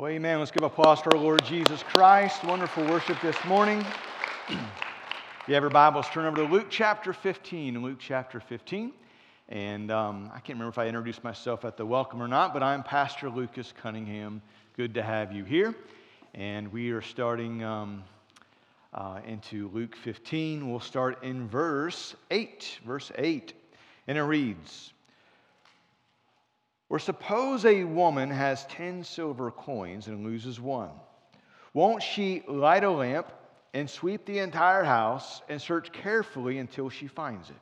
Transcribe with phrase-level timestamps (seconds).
[0.00, 0.38] Well, amen.
[0.38, 2.42] Let's give applause to our Lord Jesus Christ.
[2.44, 3.80] Wonderful worship this morning.
[4.48, 4.58] if
[5.46, 7.82] you have your Bibles, turn over to Luke chapter 15.
[7.82, 8.94] Luke chapter 15.
[9.50, 12.62] And um, I can't remember if I introduced myself at the welcome or not, but
[12.62, 14.40] I'm Pastor Lucas Cunningham.
[14.74, 15.74] Good to have you here.
[16.32, 18.02] And we are starting um,
[18.94, 20.70] uh, into Luke 15.
[20.70, 22.78] We'll start in verse 8.
[22.86, 23.52] Verse 8.
[24.06, 24.94] And it reads,
[26.90, 30.90] or suppose a woman has 10 silver coins and loses one.
[31.72, 33.30] Won't she light a lamp
[33.72, 37.56] and sweep the entire house and search carefully until she finds it?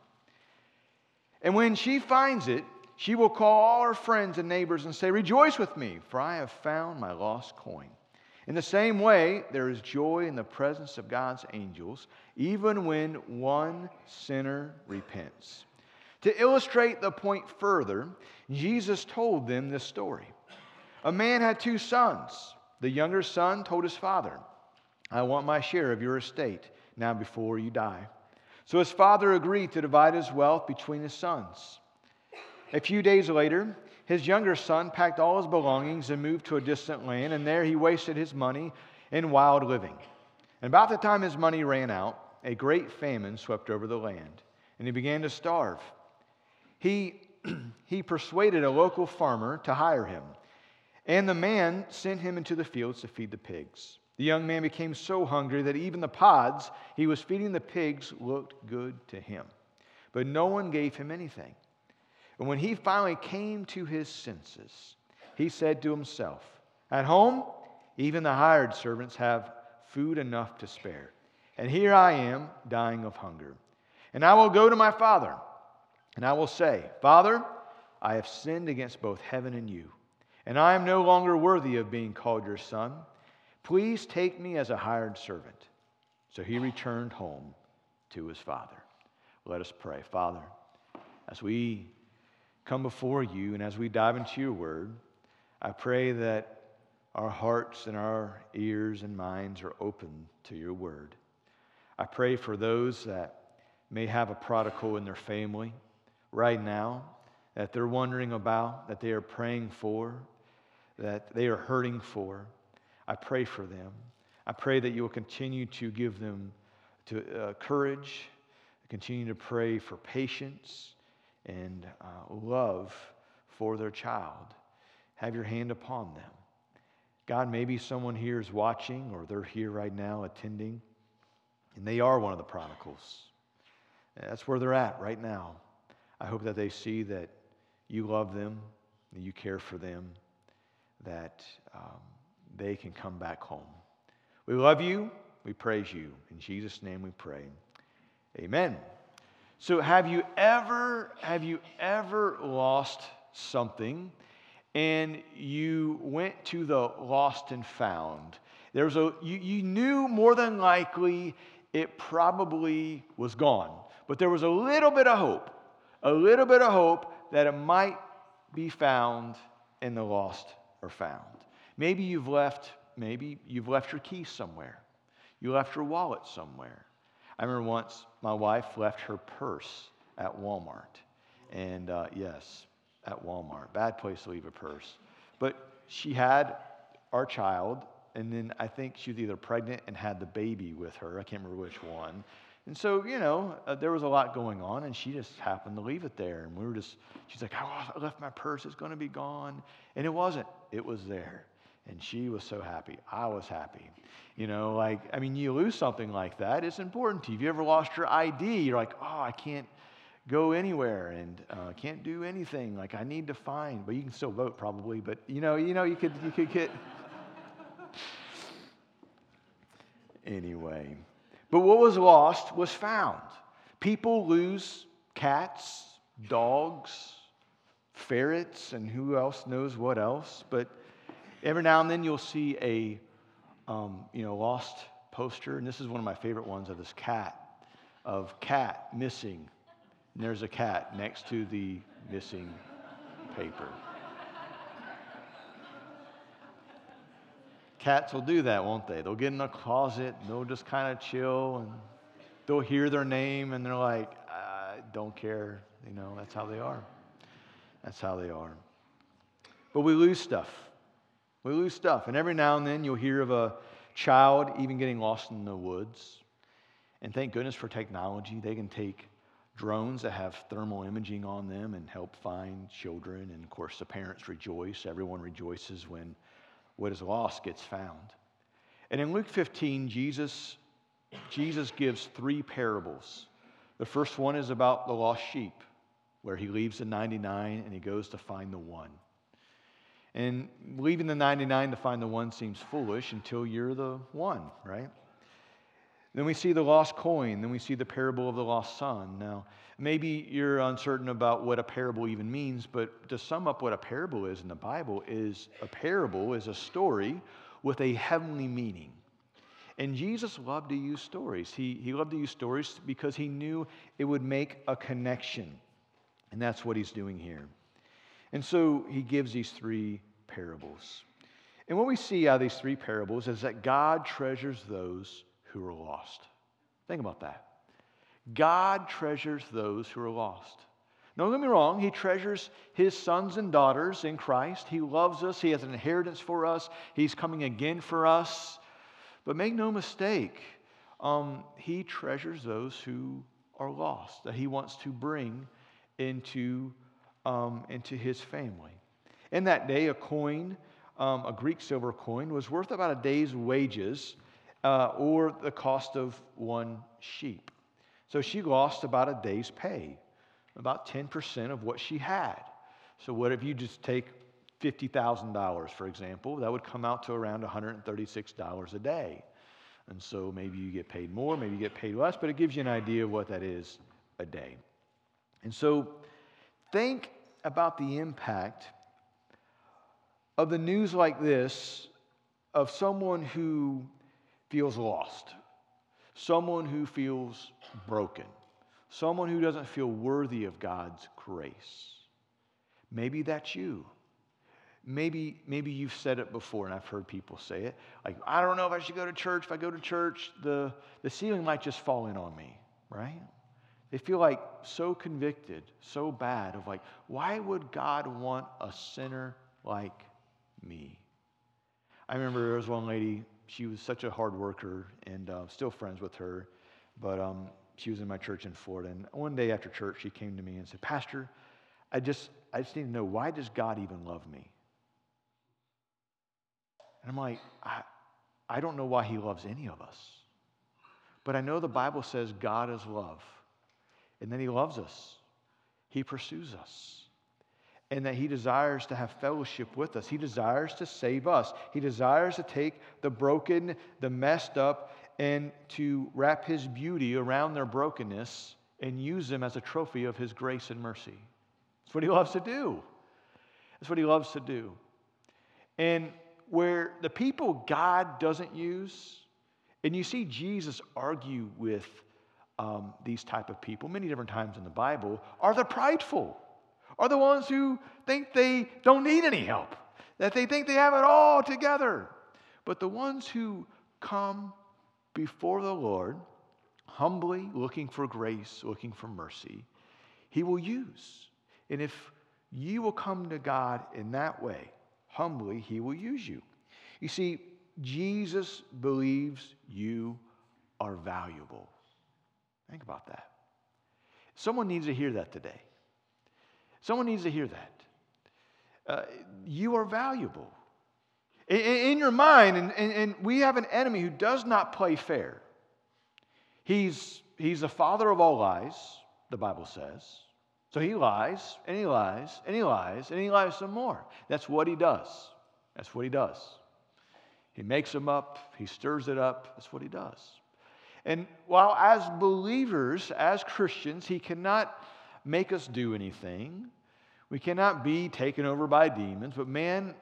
[1.43, 2.65] And when she finds it,
[2.97, 6.37] she will call all her friends and neighbors and say, Rejoice with me, for I
[6.37, 7.91] have found my lost coin.
[8.49, 13.17] In the same way, there is joy in the presence of God's angels, even when
[13.27, 15.67] one sinner repents.
[16.23, 18.09] To illustrate the point further,
[18.51, 20.27] Jesus told them this story.
[21.05, 22.55] A man had two sons.
[22.81, 24.39] The younger son told his father,
[25.11, 28.07] I want my share of your estate now before you die.
[28.67, 31.81] So his father agreed to divide his wealth between his sons.
[32.73, 36.61] A few days later, his younger son packed all his belongings and moved to a
[36.61, 38.73] distant land, and there he wasted his money
[39.11, 39.97] in wild living.
[40.61, 44.43] And about the time his money ran out, a great famine swept over the land,
[44.79, 45.81] and he began to starve.
[46.79, 47.21] He,
[47.87, 50.23] he persuaded a local farmer to hire him,
[51.07, 53.99] and the man sent him into the fields to feed the pigs.
[54.17, 58.13] The young man became so hungry that even the pods he was feeding the pigs
[58.19, 59.47] looked good to him.
[60.13, 61.55] But no one gave him anything.
[62.39, 64.97] And when he finally came to his senses,
[65.37, 66.45] he said to himself,
[66.91, 67.45] At home,
[67.97, 69.53] even the hired servants have
[69.87, 71.13] food enough to spare.
[71.57, 73.55] And here I am dying of hunger.
[74.15, 75.35] And I will go to my father
[76.19, 77.45] and I will say, Father,
[78.03, 79.93] I have sinned against both heaven and you,
[80.47, 82.93] and I am no longer worthy of being called your son.
[83.63, 85.69] Please take me as a hired servant.
[86.33, 87.55] So he returned home
[88.11, 88.75] to his father.
[89.45, 90.03] Let us pray.
[90.11, 90.43] Father,
[91.29, 91.87] as we
[92.65, 94.97] come before you and as we dive into your word,
[95.63, 96.63] I pray that
[97.15, 101.15] our hearts and our ears and minds are open to your word.
[101.97, 103.37] I pray for those that
[103.89, 105.73] may have a prodigal in their family
[106.33, 107.05] right now
[107.55, 110.15] that they're wondering about, that they are praying for,
[110.99, 112.47] that they are hurting for.
[113.07, 113.91] I pray for them.
[114.47, 116.53] I pray that you will continue to give them
[117.07, 118.27] to, uh, courage,
[118.89, 120.93] continue to pray for patience
[121.47, 122.95] and uh, love
[123.49, 124.55] for their child.
[125.17, 126.31] Have your hand upon them.
[127.27, 130.81] God, maybe someone here is watching or they're here right now attending,
[131.77, 133.19] and they are one of the prodigals.
[134.19, 135.57] That's where they're at right now.
[136.21, 137.29] I hope that they see that
[137.89, 138.61] you love them,
[139.13, 140.11] that you care for them,
[141.05, 142.01] that um,
[142.57, 143.67] they can come back home.
[144.47, 145.11] We love you.
[145.45, 146.13] We praise you.
[146.31, 147.45] In Jesus' name we pray.
[148.39, 148.77] Amen.
[149.59, 153.03] So have you ever have you ever lost
[153.33, 154.13] something
[154.75, 158.39] and you went to the lost and found?
[158.73, 161.35] There was a you, you knew more than likely
[161.73, 163.71] it probably was gone,
[164.07, 165.51] but there was a little bit of hope
[166.03, 167.99] a little bit of hope that it might
[168.55, 169.37] be found
[169.83, 170.47] in the lost
[170.83, 171.23] or found.
[171.77, 174.79] Maybe you've left, maybe you've left your keys somewhere.
[175.41, 176.85] You left your wallet somewhere.
[177.39, 180.97] I remember once my wife left her purse at Walmart.
[181.53, 182.67] And uh, yes,
[183.07, 183.73] at Walmart.
[183.73, 184.99] Bad place to leave a purse.
[185.39, 185.57] But
[185.87, 186.57] she had
[187.13, 190.95] our child, and then I think she was either pregnant and had the baby with
[190.97, 191.19] her.
[191.19, 192.25] I can't remember which one.
[192.69, 195.75] And so, you know, uh, there was a lot going on, and she just happened
[195.77, 196.41] to leave it there.
[196.41, 196.97] And we were just,
[197.27, 199.63] she's like, oh, I left my purse, it's going to be gone.
[199.97, 201.47] And it wasn't, it was there.
[201.89, 202.99] And she was so happy.
[203.11, 203.89] I was happy.
[204.37, 207.39] You know, like, I mean, you lose something like that, it's important to you.
[207.39, 209.67] If you ever lost your ID, you're like, oh, I can't
[210.29, 212.77] go anywhere and uh, can't do anything.
[212.77, 215.73] Like, I need to find, but you can still vote probably, but you know, you
[215.73, 216.71] know, you could, you could get.
[220.27, 220.99] anyway.
[221.51, 223.21] But what was lost was found.
[223.81, 225.85] People lose cats,
[226.29, 227.13] dogs,
[227.95, 230.45] ferrets, and who else knows what else.
[230.51, 230.69] But
[231.43, 233.01] every now and then you'll see a
[233.69, 234.79] um, you know, lost
[235.11, 237.37] poster, and this is one of my favorite ones of this cat,
[238.05, 239.49] of cat missing.
[240.15, 241.79] And there's a cat next to the
[242.11, 242.53] missing
[243.37, 243.69] paper.
[247.79, 249.03] Cats will do that, won't they?
[249.03, 251.71] They'll get in a closet, they'll just kind of chill, and
[252.47, 255.63] they'll hear their name, and they're like, I don't care.
[255.87, 256.83] You know, that's how they are.
[257.85, 258.53] That's how they are.
[259.73, 260.49] But we lose stuff.
[261.45, 262.09] We lose stuff.
[262.09, 263.55] And every now and then you'll hear of a
[263.95, 266.19] child even getting lost in the woods.
[267.01, 268.41] And thank goodness for technology.
[268.43, 269.09] They can take
[269.57, 273.31] drones that have thermal imaging on them and help find children.
[273.33, 274.85] And of course, the parents rejoice.
[274.85, 276.17] Everyone rejoices when
[276.79, 278.15] what is lost gets found.
[278.91, 280.57] And in Luke 15, Jesus,
[281.29, 283.27] Jesus gives three parables.
[283.79, 285.53] The first one is about the lost sheep,
[286.23, 288.91] where he leaves the 99 and he goes to find the one.
[290.15, 290.49] And
[290.79, 294.89] leaving the 99 to find the one seems foolish until you're the one, right?
[296.19, 297.41] Then we see the lost coin.
[297.41, 299.21] Then we see the parable of the lost son.
[299.21, 299.47] Now,
[299.79, 303.77] maybe you're uncertain about what a parable even means, but to sum up what a
[303.77, 307.23] parable is in the Bible is a parable is a story
[307.63, 308.91] with a heavenly meaning.
[309.79, 311.53] And Jesus loved to use stories.
[311.55, 313.65] He, he loved to use stories because he knew
[313.99, 315.57] it would make a connection.
[316.33, 317.47] And that's what he's doing here.
[318.33, 321.05] And so he gives these three parables.
[321.69, 325.67] And what we see out of these three parables is that God treasures those who
[325.67, 326.21] are lost.
[326.87, 327.45] Think about that.
[328.35, 330.59] God treasures those who are lost.
[331.17, 334.69] Don't get me wrong, He treasures His sons and daughters in Christ.
[334.69, 338.59] He loves us, He has an inheritance for us, He's coming again for us.
[339.25, 340.41] But make no mistake,
[341.01, 343.25] um, He treasures those who
[343.59, 345.49] are lost, that He wants to bring
[345.99, 346.73] into,
[347.27, 348.73] um, into His family.
[349.33, 350.57] In that day, a coin,
[350.99, 354.15] um, a Greek silver coin, was worth about a day's wages
[354.65, 357.51] uh, or the cost of one sheep.
[358.09, 359.99] So she lost about a day's pay,
[360.57, 362.41] about 10% of what she had.
[363.05, 364.07] So, what if you just take
[364.61, 366.37] $50,000, for example?
[366.37, 369.23] That would come out to around $136 a day.
[369.89, 372.57] And so maybe you get paid more, maybe you get paid less, but it gives
[372.57, 373.79] you an idea of what that is
[374.19, 374.57] a day.
[375.43, 375.89] And so
[376.73, 377.11] think
[377.45, 378.65] about the impact
[380.37, 381.89] of the news like this
[382.53, 383.87] of someone who
[384.49, 385.29] feels lost,
[386.15, 387.53] someone who feels
[387.87, 388.25] broken,
[388.91, 391.93] someone who doesn't feel worthy of God's grace.
[392.91, 393.85] Maybe that's you.
[394.85, 397.77] Maybe, maybe you've said it before, and I've heard people say it.
[398.07, 399.45] Like, I don't know if I should go to church.
[399.45, 400.73] If I go to church, the,
[401.03, 402.59] the ceiling might just fall in on me,
[402.89, 403.21] right?
[403.91, 409.37] They feel like so convicted, so bad of like, why would God want a sinner
[409.65, 410.05] like
[410.67, 410.99] me?
[412.09, 415.71] I remember there was one lady she was such a hard worker and uh, still
[415.71, 416.49] friends with her.
[417.01, 418.91] But um, she was in my church in Florida.
[418.91, 421.29] And one day after church, she came to me and said, Pastor,
[421.91, 424.51] I just, I just need to know why does God even love me?
[427.03, 427.83] And I'm like, I,
[428.49, 429.97] I don't know why he loves any of us.
[431.25, 433.23] But I know the Bible says God is love.
[434.21, 435.15] And then he loves us,
[435.89, 437.08] he pursues us
[437.91, 440.07] and that He desires to have fellowship with us.
[440.07, 441.53] He desires to save us.
[441.73, 447.55] He desires to take the broken, the messed up, and to wrap His beauty around
[447.55, 451.19] their brokenness and use them as a trophy of His grace and mercy.
[451.85, 452.83] That's what He loves to do.
[453.81, 454.73] That's what He loves to do.
[455.79, 456.13] And
[456.51, 459.21] where the people God doesn't use,
[459.83, 461.89] and you see Jesus argue with
[462.59, 466.37] um, these type of people many different times in the Bible, are the prideful
[466.99, 469.77] are the ones who think they don't need any help,
[470.19, 472.09] that they think they have it all together.
[472.65, 473.67] But the ones who
[474.01, 474.53] come
[475.15, 476.17] before the Lord,
[476.87, 479.65] humbly looking for grace, looking for mercy,
[480.31, 481.29] He will use.
[481.71, 481.95] And if
[482.51, 484.71] you will come to God in that way,
[485.07, 486.43] humbly, He will use you.
[487.01, 487.41] You see,
[487.81, 490.19] Jesus believes you
[490.81, 491.69] are valuable.
[492.71, 493.29] Think about that.
[494.35, 495.61] Someone needs to hear that today.
[496.81, 497.73] Someone needs to hear that.
[498.87, 499.03] Uh,
[499.45, 500.51] you are valuable.
[501.49, 504.97] In, in your mind, and, and, and we have an enemy who does not play
[504.97, 505.41] fair.
[506.65, 508.75] He's, he's the father of all lies,
[509.31, 510.05] the Bible says.
[510.71, 514.05] So he lies, and he lies, and he lies, and he lies some more.
[514.29, 515.09] That's what he does.
[515.75, 516.39] That's what he does.
[517.53, 519.55] He makes them up, he stirs it up.
[519.57, 520.21] That's what he does.
[521.05, 524.85] And while as believers, as Christians, he cannot
[525.25, 526.67] make us do anything.
[527.31, 529.35] We cannot be taken over by demons.
[529.37, 529.95] But man,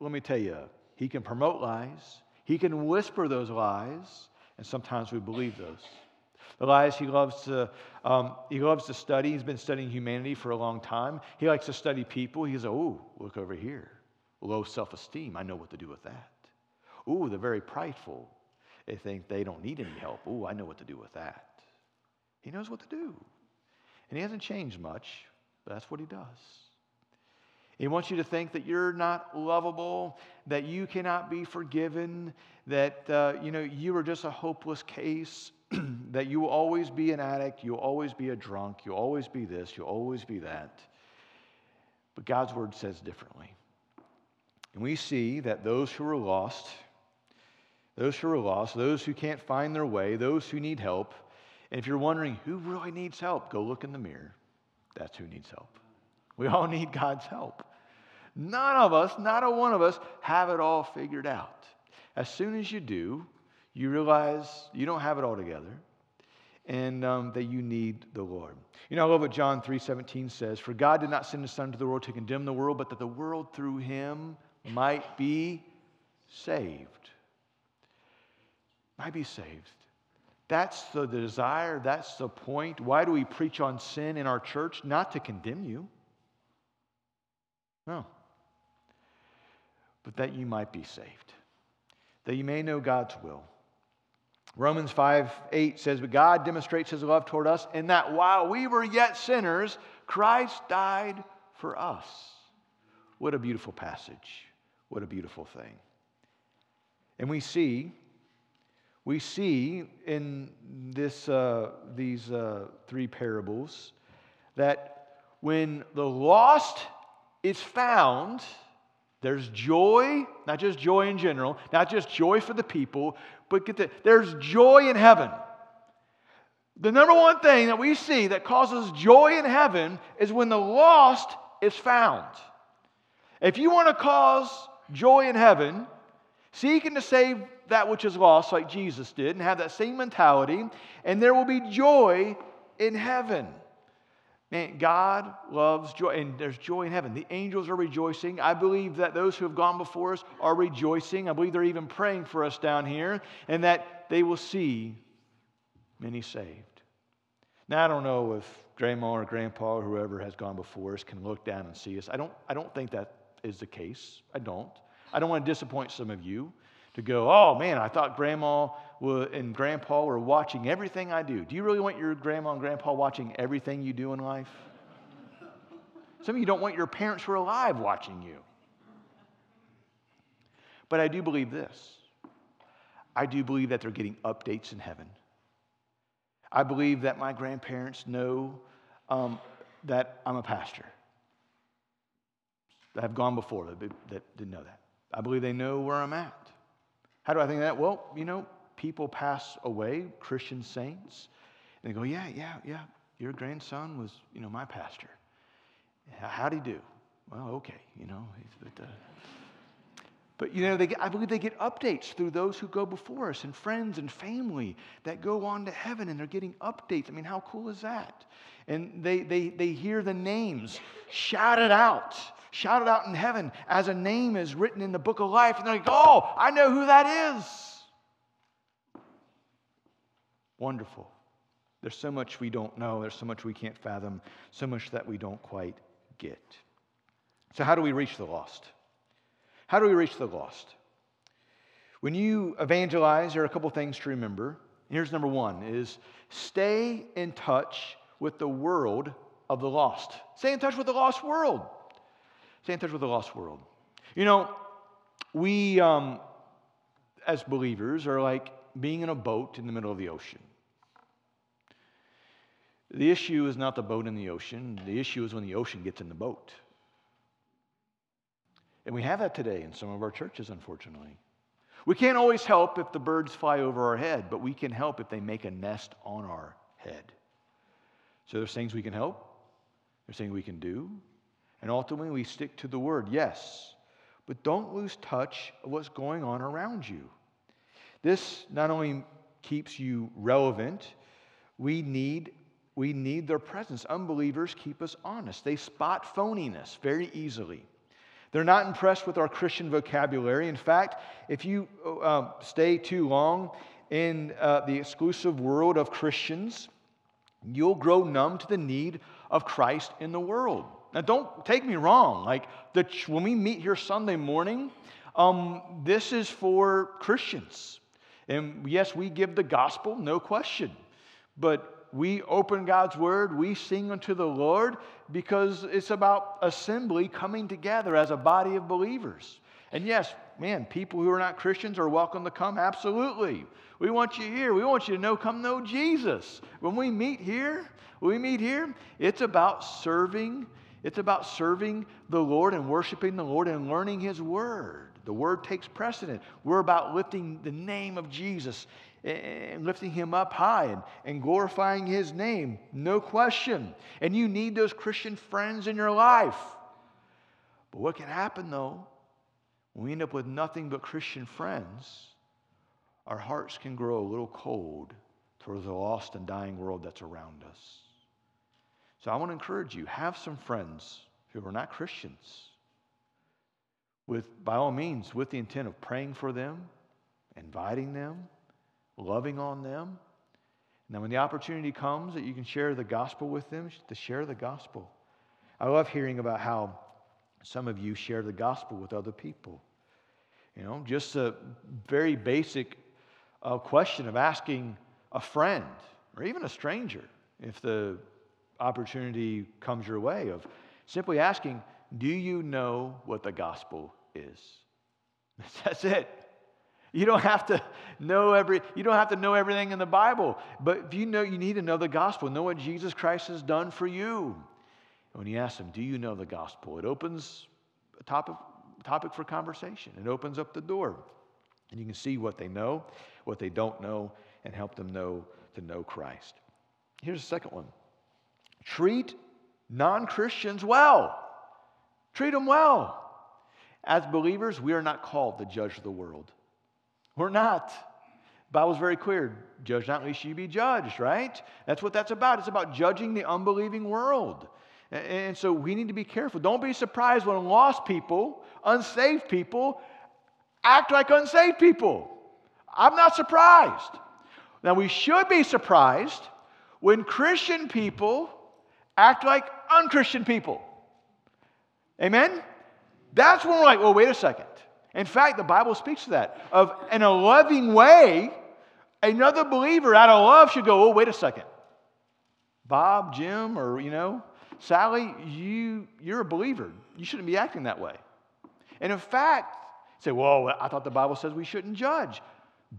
[0.00, 0.58] let me tell you,
[0.96, 5.84] he can promote lies, he can whisper those lies, and sometimes we believe those.
[6.58, 7.70] The lies he loves to
[8.04, 9.32] um, he loves to study.
[9.32, 11.20] He's been studying humanity for a long time.
[11.38, 12.44] He likes to study people.
[12.44, 13.90] He says, "Oh, look over here,
[14.40, 15.36] low self-esteem.
[15.36, 16.30] I know what to do with that."
[17.08, 18.30] Ooh, the very prideful.
[18.86, 20.26] They think they don't need any help.
[20.26, 21.44] Ooh, I know what to do with that.
[22.40, 23.14] He knows what to do.
[24.10, 25.26] And he hasn't changed much,
[25.64, 26.26] but that's what he does.
[27.78, 32.32] He wants you to think that you're not lovable, that you cannot be forgiven,
[32.66, 35.52] that uh, you know you are just a hopeless case,
[36.10, 39.44] that you will always be an addict, you'll always be a drunk, you'll always be
[39.44, 40.80] this, you'll always be that.
[42.14, 43.52] But God's word says differently.
[44.72, 46.66] And we see that those who are lost,
[47.96, 51.14] those who are lost, those who can't find their way, those who need help,
[51.70, 54.34] and if you're wondering who really needs help, go look in the mirror.
[54.94, 55.78] That's who needs help.
[56.36, 57.62] We all need God's help.
[58.34, 61.64] None of us, not a one of us, have it all figured out.
[62.16, 63.26] As soon as you do,
[63.72, 65.80] you realize you don't have it all together
[66.66, 68.56] and um, that you need the Lord.
[68.90, 71.72] You know, I love what John 3.17 says, For God did not send his son
[71.72, 75.62] to the world to condemn the world, but that the world through him might be
[76.28, 77.10] saved.
[78.98, 79.70] Might be saved.
[80.48, 82.80] That's the desire, that's the point.
[82.80, 84.82] Why do we preach on sin in our church?
[84.84, 85.88] Not to condemn you.
[87.86, 88.06] No.
[90.04, 91.32] But that you might be saved,
[92.24, 93.42] that you may know God's will.
[94.56, 98.68] Romans 5 8 says, But God demonstrates his love toward us in that while we
[98.68, 99.76] were yet sinners,
[100.06, 101.22] Christ died
[101.54, 102.06] for us.
[103.18, 104.46] What a beautiful passage.
[104.88, 105.74] What a beautiful thing.
[107.18, 107.92] And we see
[109.06, 110.50] we see in
[110.90, 113.92] this, uh, these uh, three parables
[114.56, 115.06] that
[115.40, 116.78] when the lost
[117.44, 118.42] is found,
[119.22, 123.16] there's joy, not just joy in general, not just joy for the people,
[123.48, 125.30] but get the, there's joy in heaven.
[126.80, 130.58] The number one thing that we see that causes joy in heaven is when the
[130.58, 131.30] lost
[131.62, 132.26] is found.
[133.40, 134.50] If you want to cause
[134.92, 135.86] joy in heaven,
[136.56, 140.64] seeking to save that which is lost, like Jesus did, and have that same mentality,
[141.04, 142.36] and there will be joy
[142.78, 143.46] in heaven.
[144.50, 147.14] Man, God loves joy, and there's joy in heaven.
[147.14, 148.40] The angels are rejoicing.
[148.40, 151.28] I believe that those who have gone before us are rejoicing.
[151.28, 154.94] I believe they're even praying for us down here, and that they will see
[155.98, 156.82] many saved.
[157.68, 161.24] Now, I don't know if grandma or grandpa or whoever has gone before us can
[161.24, 162.08] look down and see us.
[162.10, 164.22] I don't, I don't think that is the case.
[164.32, 164.70] I don't.
[165.12, 166.52] I don't want to disappoint some of you
[166.94, 168.68] to go, oh man, I thought grandma
[169.00, 171.44] and grandpa were watching everything I do.
[171.44, 174.48] Do you really want your grandma and grandpa watching everything you do in life?
[176.22, 178.36] Some of you don't want your parents who are alive watching you.
[180.88, 181.96] But I do believe this
[183.14, 185.06] I do believe that they're getting updates in heaven.
[186.52, 188.60] I believe that my grandparents know
[189.08, 189.38] um,
[189.84, 190.84] that I'm a pastor.
[193.00, 193.66] Have gone before
[194.10, 194.80] that didn't know that.
[195.12, 196.34] I believe they know where I'm at.
[197.22, 197.76] How do I think that?
[197.76, 198.46] Well, you know,
[198.76, 201.28] people pass away, Christian saints,
[201.82, 202.80] and they go, yeah, yeah, yeah,
[203.18, 205.08] your grandson was, you know, my pastor.
[206.20, 206.78] How'd he do?
[207.30, 208.28] Well, okay, you know.
[208.62, 208.86] But, uh,
[210.38, 213.44] but you know, get, I believe they get updates through those who go before us
[213.44, 217.08] and friends and family that go on to heaven and they're getting updates.
[217.08, 218.24] I mean, how cool is that?
[218.68, 222.16] And they, they, they hear the names shouted out
[222.56, 225.58] shouted out in heaven as a name is written in the book of life.
[225.58, 229.02] And they're like, oh, I know who that is.
[230.58, 231.10] Wonderful.
[231.82, 235.06] There's so much we don't know, there's so much we can't fathom, so much that
[235.06, 235.76] we don't quite
[236.18, 236.40] get.
[237.54, 238.64] So, how do we reach the lost?
[239.66, 240.74] How do we reach the lost?
[242.00, 244.58] When you evangelize, there are a couple things to remember.
[244.90, 249.10] Here's number one is stay in touch with the world
[249.50, 250.12] of the lost.
[250.36, 251.62] Stay in touch with the lost world.
[252.62, 253.60] Stay in touch with the lost world.
[254.14, 254.50] You know,
[255.32, 256.20] we, um,
[257.26, 260.38] as believers, are like being in a boat in the middle of the ocean.
[262.92, 265.82] The issue is not the boat in the ocean, the issue is when the ocean
[265.82, 266.52] gets in the boat.
[268.86, 271.18] And we have that today in some of our churches, unfortunately.
[271.84, 275.00] We can't always help if the birds fly over our head, but we can help
[275.00, 277.12] if they make a nest on our head.
[278.26, 279.28] So there's things we can help,
[280.06, 280.90] there's things we can do,
[281.62, 283.74] and ultimately, we stick to the word, yes.
[284.26, 287.08] But don't lose touch of what's going on around you.
[288.02, 289.04] This not only
[289.42, 290.86] keeps you relevant,
[291.58, 292.32] we need,
[292.74, 293.84] we need their presence.
[293.86, 295.44] Unbelievers keep us honest.
[295.44, 297.64] They spot phoniness very easily.
[298.36, 300.48] They're not impressed with our Christian vocabulary.
[300.48, 301.66] In fact, if you
[302.02, 303.50] uh, stay too long
[303.88, 306.68] in uh, the exclusive world of Christians,
[307.42, 309.00] you'll grow numb to the need
[309.30, 310.66] of Christ in the world.
[310.92, 312.26] Now, don't take me wrong.
[312.26, 314.70] Like, the, when we meet here Sunday morning,
[315.14, 317.80] um, this is for Christians.
[318.28, 320.72] And yes, we give the gospel, no question.
[321.38, 324.76] But we open God's word, we sing unto the Lord
[325.10, 329.40] because it's about assembly coming together as a body of believers.
[329.72, 333.46] And yes, man, people who are not Christians are welcome to come, absolutely.
[333.78, 334.54] We want you here.
[334.54, 336.40] We want you to know, come know Jesus.
[336.60, 337.68] When we meet here,
[338.00, 340.46] we meet here, it's about serving.
[340.82, 344.90] It's about serving the Lord and worshiping the Lord and learning His Word.
[345.04, 346.22] The Word takes precedent.
[346.44, 348.66] We're about lifting the name of Jesus
[349.06, 353.74] and lifting Him up high and, and glorifying His name, no question.
[354.00, 356.36] And you need those Christian friends in your life.
[357.70, 358.84] But what can happen though,
[359.74, 362.06] when we end up with nothing but Christian friends,
[363.06, 364.92] our hearts can grow a little cold
[365.40, 367.78] towards the lost and dying world that's around us.
[369.04, 370.98] So I want to encourage you have some friends
[371.32, 372.48] who are not Christians.
[374.08, 376.68] With, by all means, with the intent of praying for them,
[377.36, 378.28] inviting them,
[378.96, 379.98] loving on them.
[380.88, 383.94] And then when the opportunity comes that you can share the gospel with them, to
[383.94, 384.90] share the gospel.
[385.60, 386.78] I love hearing about how
[387.42, 389.60] some of you share the gospel with other people.
[390.56, 391.34] You know, just a
[391.88, 392.76] very basic
[393.42, 394.76] uh, question of asking
[395.12, 395.64] a friend
[396.16, 397.04] or even a stranger
[397.40, 397.98] if the
[398.58, 400.46] opportunity comes your way of
[400.86, 401.62] simply asking,
[401.98, 404.38] Do you know what the gospel is?
[405.64, 406.08] That's it.
[406.96, 407.62] You don't have to
[408.00, 411.20] know every you don't have to know everything in the Bible, but if you know
[411.20, 414.34] you need to know the gospel, know what Jesus Christ has done for you.
[415.12, 417.48] And when you ask them, "Do you know the gospel?" It opens
[418.00, 418.34] a topic
[418.82, 419.92] topic for conversation.
[420.00, 420.96] It opens up the door.
[421.70, 422.82] And you can see what they know,
[423.24, 424.10] what they don't know,
[424.46, 425.26] and help them know
[425.56, 426.36] to know Christ.
[427.02, 427.66] Here's the second one
[428.64, 429.14] treat
[429.68, 431.22] non Christians well.
[432.14, 433.02] Treat them well.
[433.84, 436.32] As believers, we are not called to judge the world.
[437.16, 437.72] We're not.
[438.52, 439.36] Bible's very clear.
[439.64, 441.40] Judge not, lest you be judged, right?
[441.66, 442.38] That's what that's about.
[442.38, 444.46] It's about judging the unbelieving world.
[444.92, 446.40] And so we need to be careful.
[446.40, 449.80] Don't be surprised when lost people, unsaved people,
[450.62, 452.16] act like unsaved people.
[452.76, 453.98] I'm not surprised.
[454.62, 456.22] Now, we should be surprised
[456.80, 458.30] when Christian people
[458.96, 460.62] act like unchristian people.
[462.00, 462.42] Amen?
[463.14, 464.46] That's when we're like, well, wait a second.
[464.96, 466.40] In fact, the Bible speaks to that.
[466.50, 468.30] Of in a loving way,
[469.02, 471.44] another believer out of love should go, oh, wait a second.
[472.66, 474.22] Bob, Jim, or you know,
[474.58, 476.72] Sally, you, you're a believer.
[476.96, 477.94] You shouldn't be acting that way.
[478.80, 479.54] And in fact,
[480.00, 482.22] say, well, I thought the Bible says we shouldn't judge.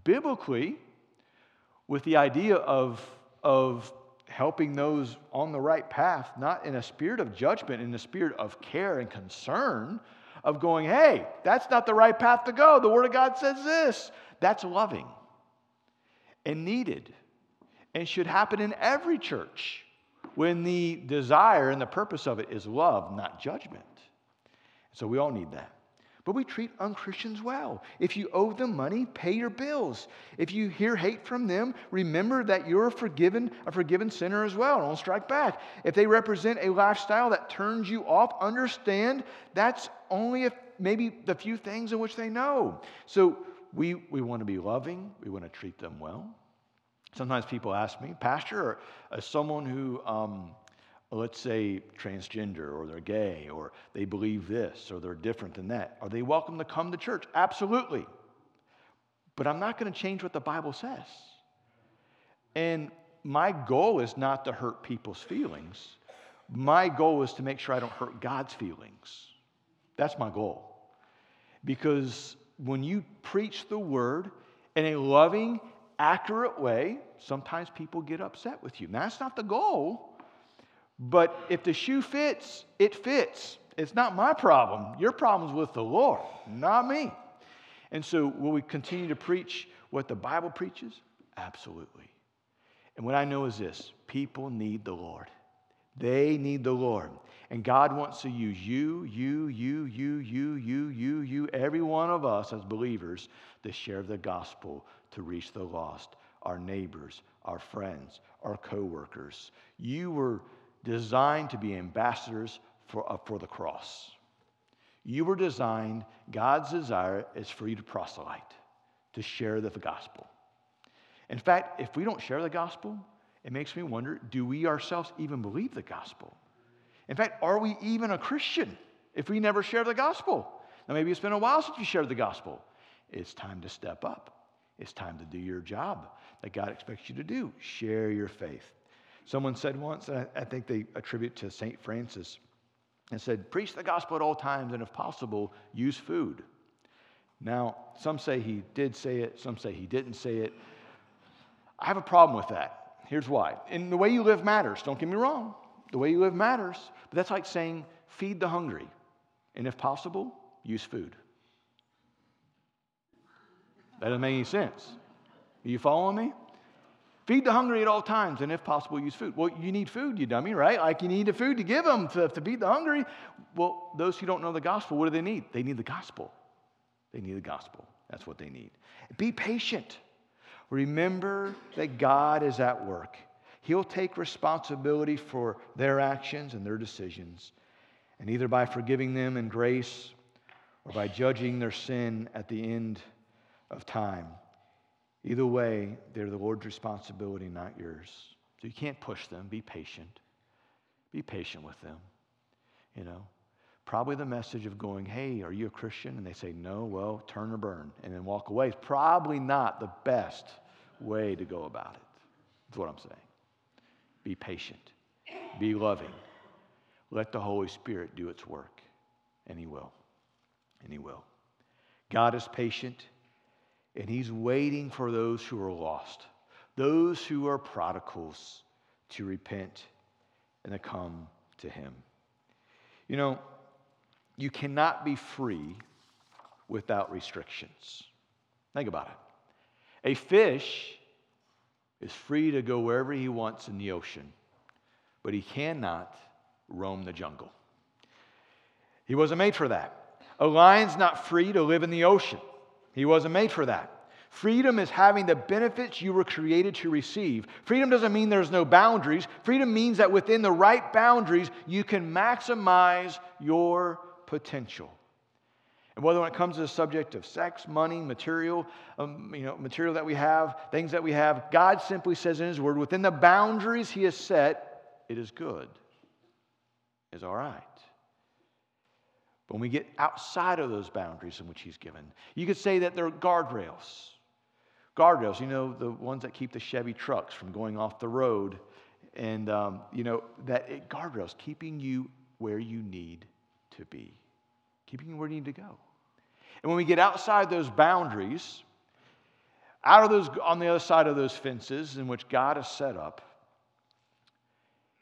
[0.04, 0.76] Biblically,
[1.88, 3.00] with the idea of,
[3.44, 3.92] of
[4.28, 8.36] helping those on the right path, not in a spirit of judgment, in a spirit
[8.38, 10.00] of care and concern,
[10.44, 12.80] of going, hey, that's not the right path to go.
[12.80, 14.12] The Word of God says this.
[14.40, 15.08] That's loving
[16.46, 17.14] and needed
[17.94, 19.84] and should happen in every church
[20.36, 23.84] when the desire and the purpose of it is love, not judgment.
[24.94, 25.77] So we all need that.
[26.28, 27.82] But we treat unchristians well.
[28.02, 30.10] If you owe them money, pay your bills.
[30.38, 34.54] If you hear hate from them, remember that you're a forgiven, a forgiven sinner as
[34.54, 34.82] well.
[34.82, 35.62] Don't strike back.
[35.86, 41.34] If they represent a lifestyle that turns you off, understand that's only if maybe the
[41.34, 42.82] few things in which they know.
[43.06, 43.38] So
[43.74, 46.30] we, we want to be loving, we want to treat them well.
[47.16, 48.80] Sometimes people ask me, Pastor,
[49.14, 50.52] as someone who, um,
[51.12, 55.70] Oh, let's say, transgender or they're gay or they believe this or they're different than
[55.70, 57.24] that, are they welcome to come to church?
[57.34, 58.06] Absolutely.
[59.38, 61.06] But I'm not going to change what the Bible says.
[62.56, 62.92] And
[63.24, 65.96] my goal is not to hurt people's feelings.
[66.50, 69.28] My goal is to make sure I don't hurt God's feelings.
[69.96, 70.76] That's my goal.
[71.64, 74.32] Because when you preach the word
[74.76, 75.60] in a loving
[76.00, 78.88] accurate way, sometimes people get upset with you.
[78.88, 80.17] Now, that's not the goal,
[81.00, 83.58] but if the shoe fits, it fits.
[83.78, 85.00] It's not my problem.
[85.00, 87.12] Your problem's with the Lord, not me.
[87.92, 90.94] And so, will we continue to preach what the Bible preaches?
[91.38, 92.10] Absolutely.
[92.98, 95.28] And what I know is this people need the Lord.
[95.96, 97.12] They need the Lord.
[97.50, 102.10] And God wants to use you, you, you, you, you, you, you, you, every one
[102.10, 103.30] of us as believers
[103.64, 106.10] to share the gospel to reach the lost,
[106.44, 109.52] our neighbors, our friends, our coworkers.
[109.78, 110.42] You were
[110.88, 114.10] designed to be ambassadors for, uh, for the cross.
[115.04, 118.54] You were designed, God's desire is for you to proselyte,
[119.14, 120.26] to share the gospel.
[121.30, 122.98] In fact, if we don't share the gospel,
[123.44, 126.36] it makes me wonder do we ourselves even believe the gospel?
[127.10, 128.78] In fact, are we even a Christian
[129.14, 130.50] if we never share the gospel?
[130.88, 132.62] Now, maybe it's been a while since you shared the gospel.
[133.12, 134.34] It's time to step up.
[134.80, 136.08] It's time to do your job
[136.42, 137.52] that God expects you to do.
[137.60, 138.72] Share your faith.
[139.28, 141.78] Someone said once, and I, think they attribute to St.
[141.84, 142.40] Francis,
[143.12, 146.44] and said, Preach the gospel at all times, and if possible, use food.
[147.42, 150.54] Now, some say he did say it, some say he didn't say it.
[151.78, 152.94] I have a problem with that.
[153.08, 153.56] Here's why.
[153.70, 154.82] And the way you live matters.
[154.82, 155.56] Don't get me wrong.
[155.92, 156.78] The way you live matters.
[157.10, 158.88] But that's like saying, feed the hungry.
[159.56, 161.18] And if possible, use food.
[164.00, 164.88] That doesn't make any sense.
[165.66, 166.34] Are you following me?
[167.28, 169.36] Feed the hungry at all times, and if possible, use food.
[169.36, 170.80] Well, you need food, you dummy, right?
[170.80, 173.04] Like you need the food to give them to, to feed the hungry.
[173.54, 175.44] Well, those who don't know the gospel, what do they need?
[175.52, 176.32] They need the gospel.
[177.14, 177.86] They need the gospel.
[178.10, 178.72] That's what they need.
[179.18, 179.98] Be patient.
[180.70, 183.18] Remember that God is at work.
[183.62, 187.52] He'll take responsibility for their actions and their decisions,
[188.22, 190.12] and either by forgiving them in grace
[190.86, 193.02] or by judging their sin at the end
[193.70, 194.28] of time.
[195.24, 198.10] Either way, they're the Lord's responsibility, not yours.
[198.62, 199.48] So you can't push them.
[199.50, 200.20] Be patient.
[201.12, 201.98] Be patient with them.
[202.96, 203.28] You know,
[203.86, 206.18] probably the message of going, hey, are you a Christian?
[206.18, 209.80] And they say, no, well, turn or burn, and then walk away is probably not
[209.80, 210.46] the best
[211.00, 212.02] way to go about it.
[212.68, 213.22] That's what I'm saying.
[214.24, 214.92] Be patient,
[215.60, 216.12] be loving.
[217.12, 218.82] Let the Holy Spirit do its work,
[219.48, 219.92] and He will.
[220.84, 221.24] And He will.
[222.12, 223.06] God is patient.
[223.98, 226.22] And he's waiting for those who are lost,
[226.76, 228.62] those who are prodigals,
[229.10, 229.84] to repent
[230.64, 231.28] and to come
[231.60, 231.94] to him.
[233.08, 233.40] You know,
[234.36, 235.76] you cannot be free
[236.68, 238.04] without restrictions.
[238.76, 240.12] Think about it.
[240.12, 240.94] A fish
[242.00, 244.32] is free to go wherever he wants in the ocean,
[245.24, 246.16] but he cannot
[246.70, 247.52] roam the jungle.
[249.06, 250.22] He wasn't made for that.
[250.40, 252.40] A lion's not free to live in the ocean.
[252.98, 253.92] He wasn't made for that.
[254.32, 257.46] Freedom is having the benefits you were created to receive.
[257.64, 259.28] Freedom doesn't mean there's no boundaries.
[259.44, 264.92] Freedom means that within the right boundaries, you can maximize your potential.
[265.96, 268.66] And whether when it comes to the subject of sex, money, material,
[268.98, 272.48] um, you know, material that we have, things that we have, God simply says in
[272.48, 275.68] His Word, within the boundaries He has set, it is good,
[277.14, 277.67] is all right.
[279.48, 282.04] But when we get outside of those boundaries in which He's given,
[282.36, 284.10] you could say that they're guardrails.
[284.96, 288.58] Guardrails, you know, the ones that keep the Chevy trucks from going off the road.
[289.16, 293.26] And, um, you know, that it, guardrails, keeping you where you need
[293.78, 294.14] to be,
[294.86, 295.78] keeping you where you need to go.
[296.62, 298.64] And when we get outside those boundaries,
[299.84, 302.98] out of those, on the other side of those fences in which God has set
[302.98, 303.22] up,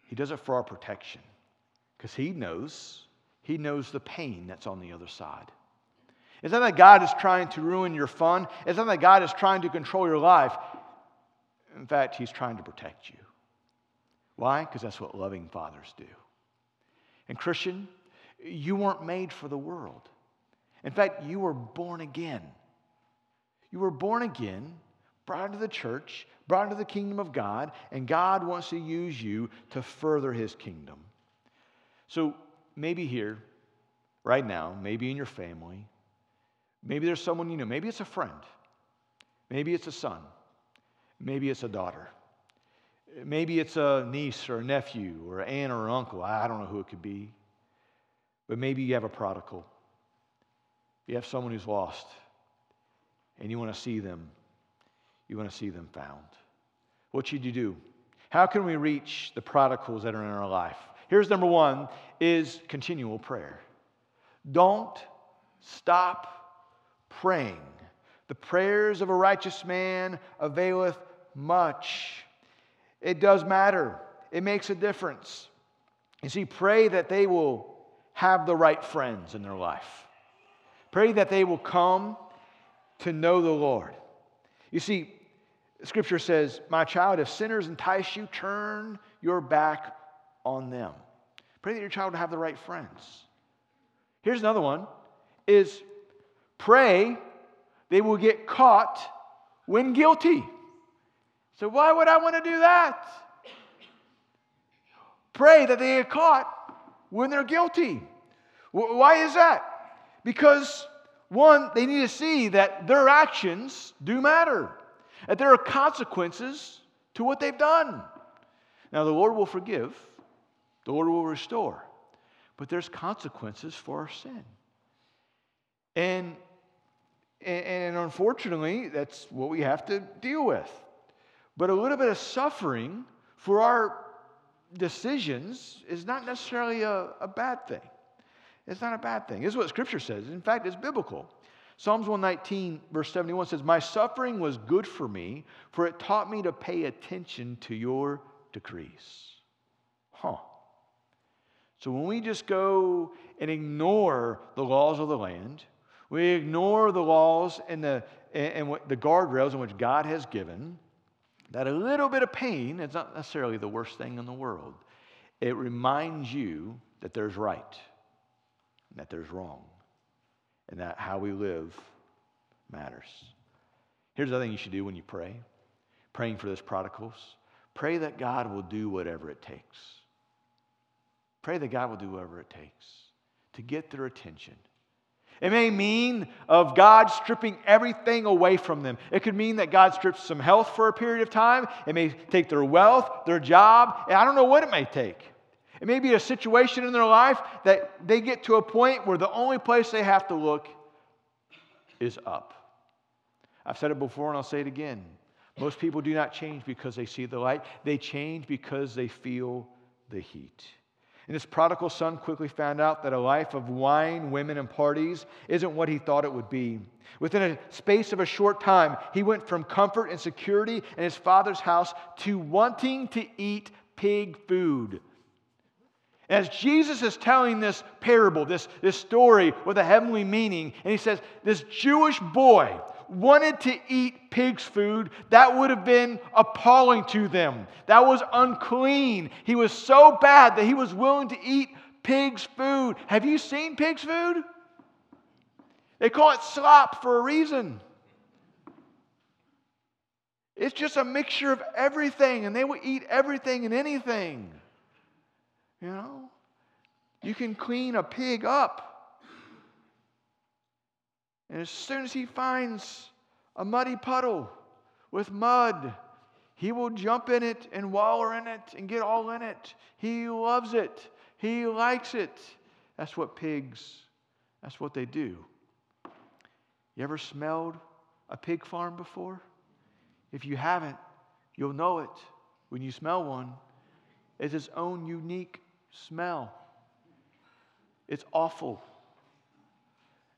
[0.04, 1.22] He does it for our protection
[1.98, 3.06] because He knows
[3.46, 5.52] he knows the pain that's on the other side.
[6.42, 8.48] It's not that God is trying to ruin your fun.
[8.66, 10.56] It's not that God is trying to control your life.
[11.76, 13.20] In fact, He's trying to protect you.
[14.36, 14.62] Why?
[14.62, 16.08] Because that's what loving fathers do.
[17.30, 17.88] And, Christian,
[18.44, 20.10] you weren't made for the world.
[20.84, 22.42] In fact, you were born again.
[23.72, 24.74] You were born again,
[25.28, 29.22] brought into the church, brought into the kingdom of God, and God wants to use
[29.22, 30.98] you to further His kingdom.
[32.08, 32.34] So,
[32.76, 33.38] maybe here,
[34.24, 35.88] right now, maybe in your family,
[36.84, 38.32] maybe there's someone you know, maybe it's a friend,
[39.50, 40.20] maybe it's a son,
[41.20, 42.10] maybe it's a daughter,
[43.24, 46.24] maybe it's a niece or a nephew or an aunt or an uncle.
[46.24, 47.32] I don't know who it could be.
[48.48, 49.66] But maybe you have a prodigal.
[51.08, 52.06] You have someone who's lost,
[53.40, 54.30] and you want to see them.
[55.28, 56.26] You want to see them found.
[57.12, 57.76] What should you do?
[58.30, 60.78] How can we reach the prodigals that are in our life?
[61.08, 61.88] Here's number one
[62.20, 63.60] is continual prayer.
[64.52, 64.98] Don't
[65.62, 66.28] stop
[67.10, 67.62] praying.
[68.28, 70.98] The prayers of a righteous man availeth
[71.36, 72.26] much.
[73.02, 74.00] It does matter.
[74.32, 75.48] It makes a difference.
[76.24, 77.76] You see, pray that they will
[78.14, 80.08] have the right friends in their life.
[80.92, 82.18] Pray that they will come
[83.00, 83.94] to know the Lord.
[84.72, 85.14] You see,
[85.84, 89.96] Scripture says, My child, if sinners entice you, turn your back
[90.46, 90.92] on them.
[91.62, 93.26] Pray that your child have the right friends.
[94.22, 94.88] Here's another one
[95.48, 95.82] is
[96.58, 97.18] pray
[97.90, 99.00] they will get caught
[99.66, 100.44] when guilty.
[101.60, 103.06] So why would I want to do that?
[105.34, 106.48] Pray that they get caught
[107.10, 108.02] when they're guilty.
[108.72, 109.64] Why is that?
[110.24, 110.88] Because
[111.30, 114.70] one, they need to see that their actions do matter,
[115.28, 116.82] that there are consequences
[117.16, 118.02] to what they've done.
[118.92, 119.96] Now, the Lord will forgive,
[120.86, 121.84] the Lord will restore.
[122.58, 124.44] But there's consequences for our sin.
[125.96, 126.36] And,
[127.42, 130.70] and unfortunately, that's what we have to deal with.
[131.58, 134.06] But a little bit of suffering for our
[134.78, 137.82] decisions is not necessarily a, a bad thing.
[138.68, 139.42] It's not a bad thing.
[139.42, 140.28] This is what Scripture says.
[140.28, 141.30] In fact, it's biblical.
[141.78, 146.42] Psalms 119, verse 71 says, My suffering was good for me, for it taught me
[146.42, 148.22] to pay attention to your
[148.54, 149.36] decrees.
[150.12, 150.38] Huh.
[151.80, 155.64] So when we just go and ignore the laws of the land,
[156.10, 160.78] we ignore the laws and the, and, the guardrails in which God has given,
[161.52, 164.74] that a little bit of pain is not necessarily the worst thing in the world.
[165.42, 167.62] It reminds you that there's right
[168.90, 169.64] and that there's wrong
[170.70, 171.76] and that how we live
[172.72, 173.08] matters.
[174.16, 175.36] Here's the thing you should do when you pray
[176.16, 177.36] praying for this prodigals.
[177.74, 179.78] Pray that God will do whatever it takes.
[181.46, 182.88] Pray that God will do whatever it takes
[183.54, 184.56] to get their attention.
[185.42, 188.98] It may mean of God stripping everything away from them.
[189.12, 191.68] It could mean that God strips some health for a period of time.
[191.86, 193.96] It may take their wealth, their job.
[194.08, 195.20] I don't know what it may take.
[195.80, 199.20] It may be a situation in their life that they get to a point where
[199.20, 200.68] the only place they have to look
[202.00, 202.56] is up.
[203.64, 205.06] I've said it before and I'll say it again.
[205.60, 209.68] Most people do not change because they see the light, they change because they feel
[210.10, 210.66] the heat.
[211.28, 215.26] And this prodigal son quickly found out that a life of wine, women, and parties
[215.48, 216.80] isn't what he thought it would be.
[217.20, 221.16] Within a space of a short time, he went from comfort and security in his
[221.16, 225.00] father's house to wanting to eat pig food.
[226.30, 230.98] As Jesus is telling this parable, this, this story with a heavenly meaning, and he
[230.98, 237.28] says, This Jewish boy wanted to eat pig's food, that would have been appalling to
[237.28, 237.68] them.
[237.86, 239.30] That was unclean.
[239.44, 241.70] He was so bad that he was willing to eat
[242.04, 242.96] pig's food.
[243.08, 244.44] Have you seen pig's food?
[246.00, 247.80] They call it slop for a reason.
[250.56, 254.52] It's just a mixture of everything, and they will eat everything and anything.
[255.82, 256.30] You know?
[257.22, 258.95] You can clean a pig up.
[261.50, 263.10] And as soon as he finds
[263.56, 264.50] a muddy puddle
[265.12, 265.94] with mud,
[266.56, 269.74] he will jump in it and wallow in it and get all in it.
[269.98, 271.08] He loves it.
[271.38, 272.38] He likes it.
[272.98, 273.98] That's what pigs,
[274.64, 275.38] that's what they do.
[276.96, 277.76] You ever smelled
[278.30, 279.42] a pig farm before?
[280.32, 280.96] If you haven't,
[281.56, 282.10] you'll know it
[282.70, 283.52] when you smell one.
[284.40, 286.54] It's its own unique smell.
[288.08, 288.82] It's awful.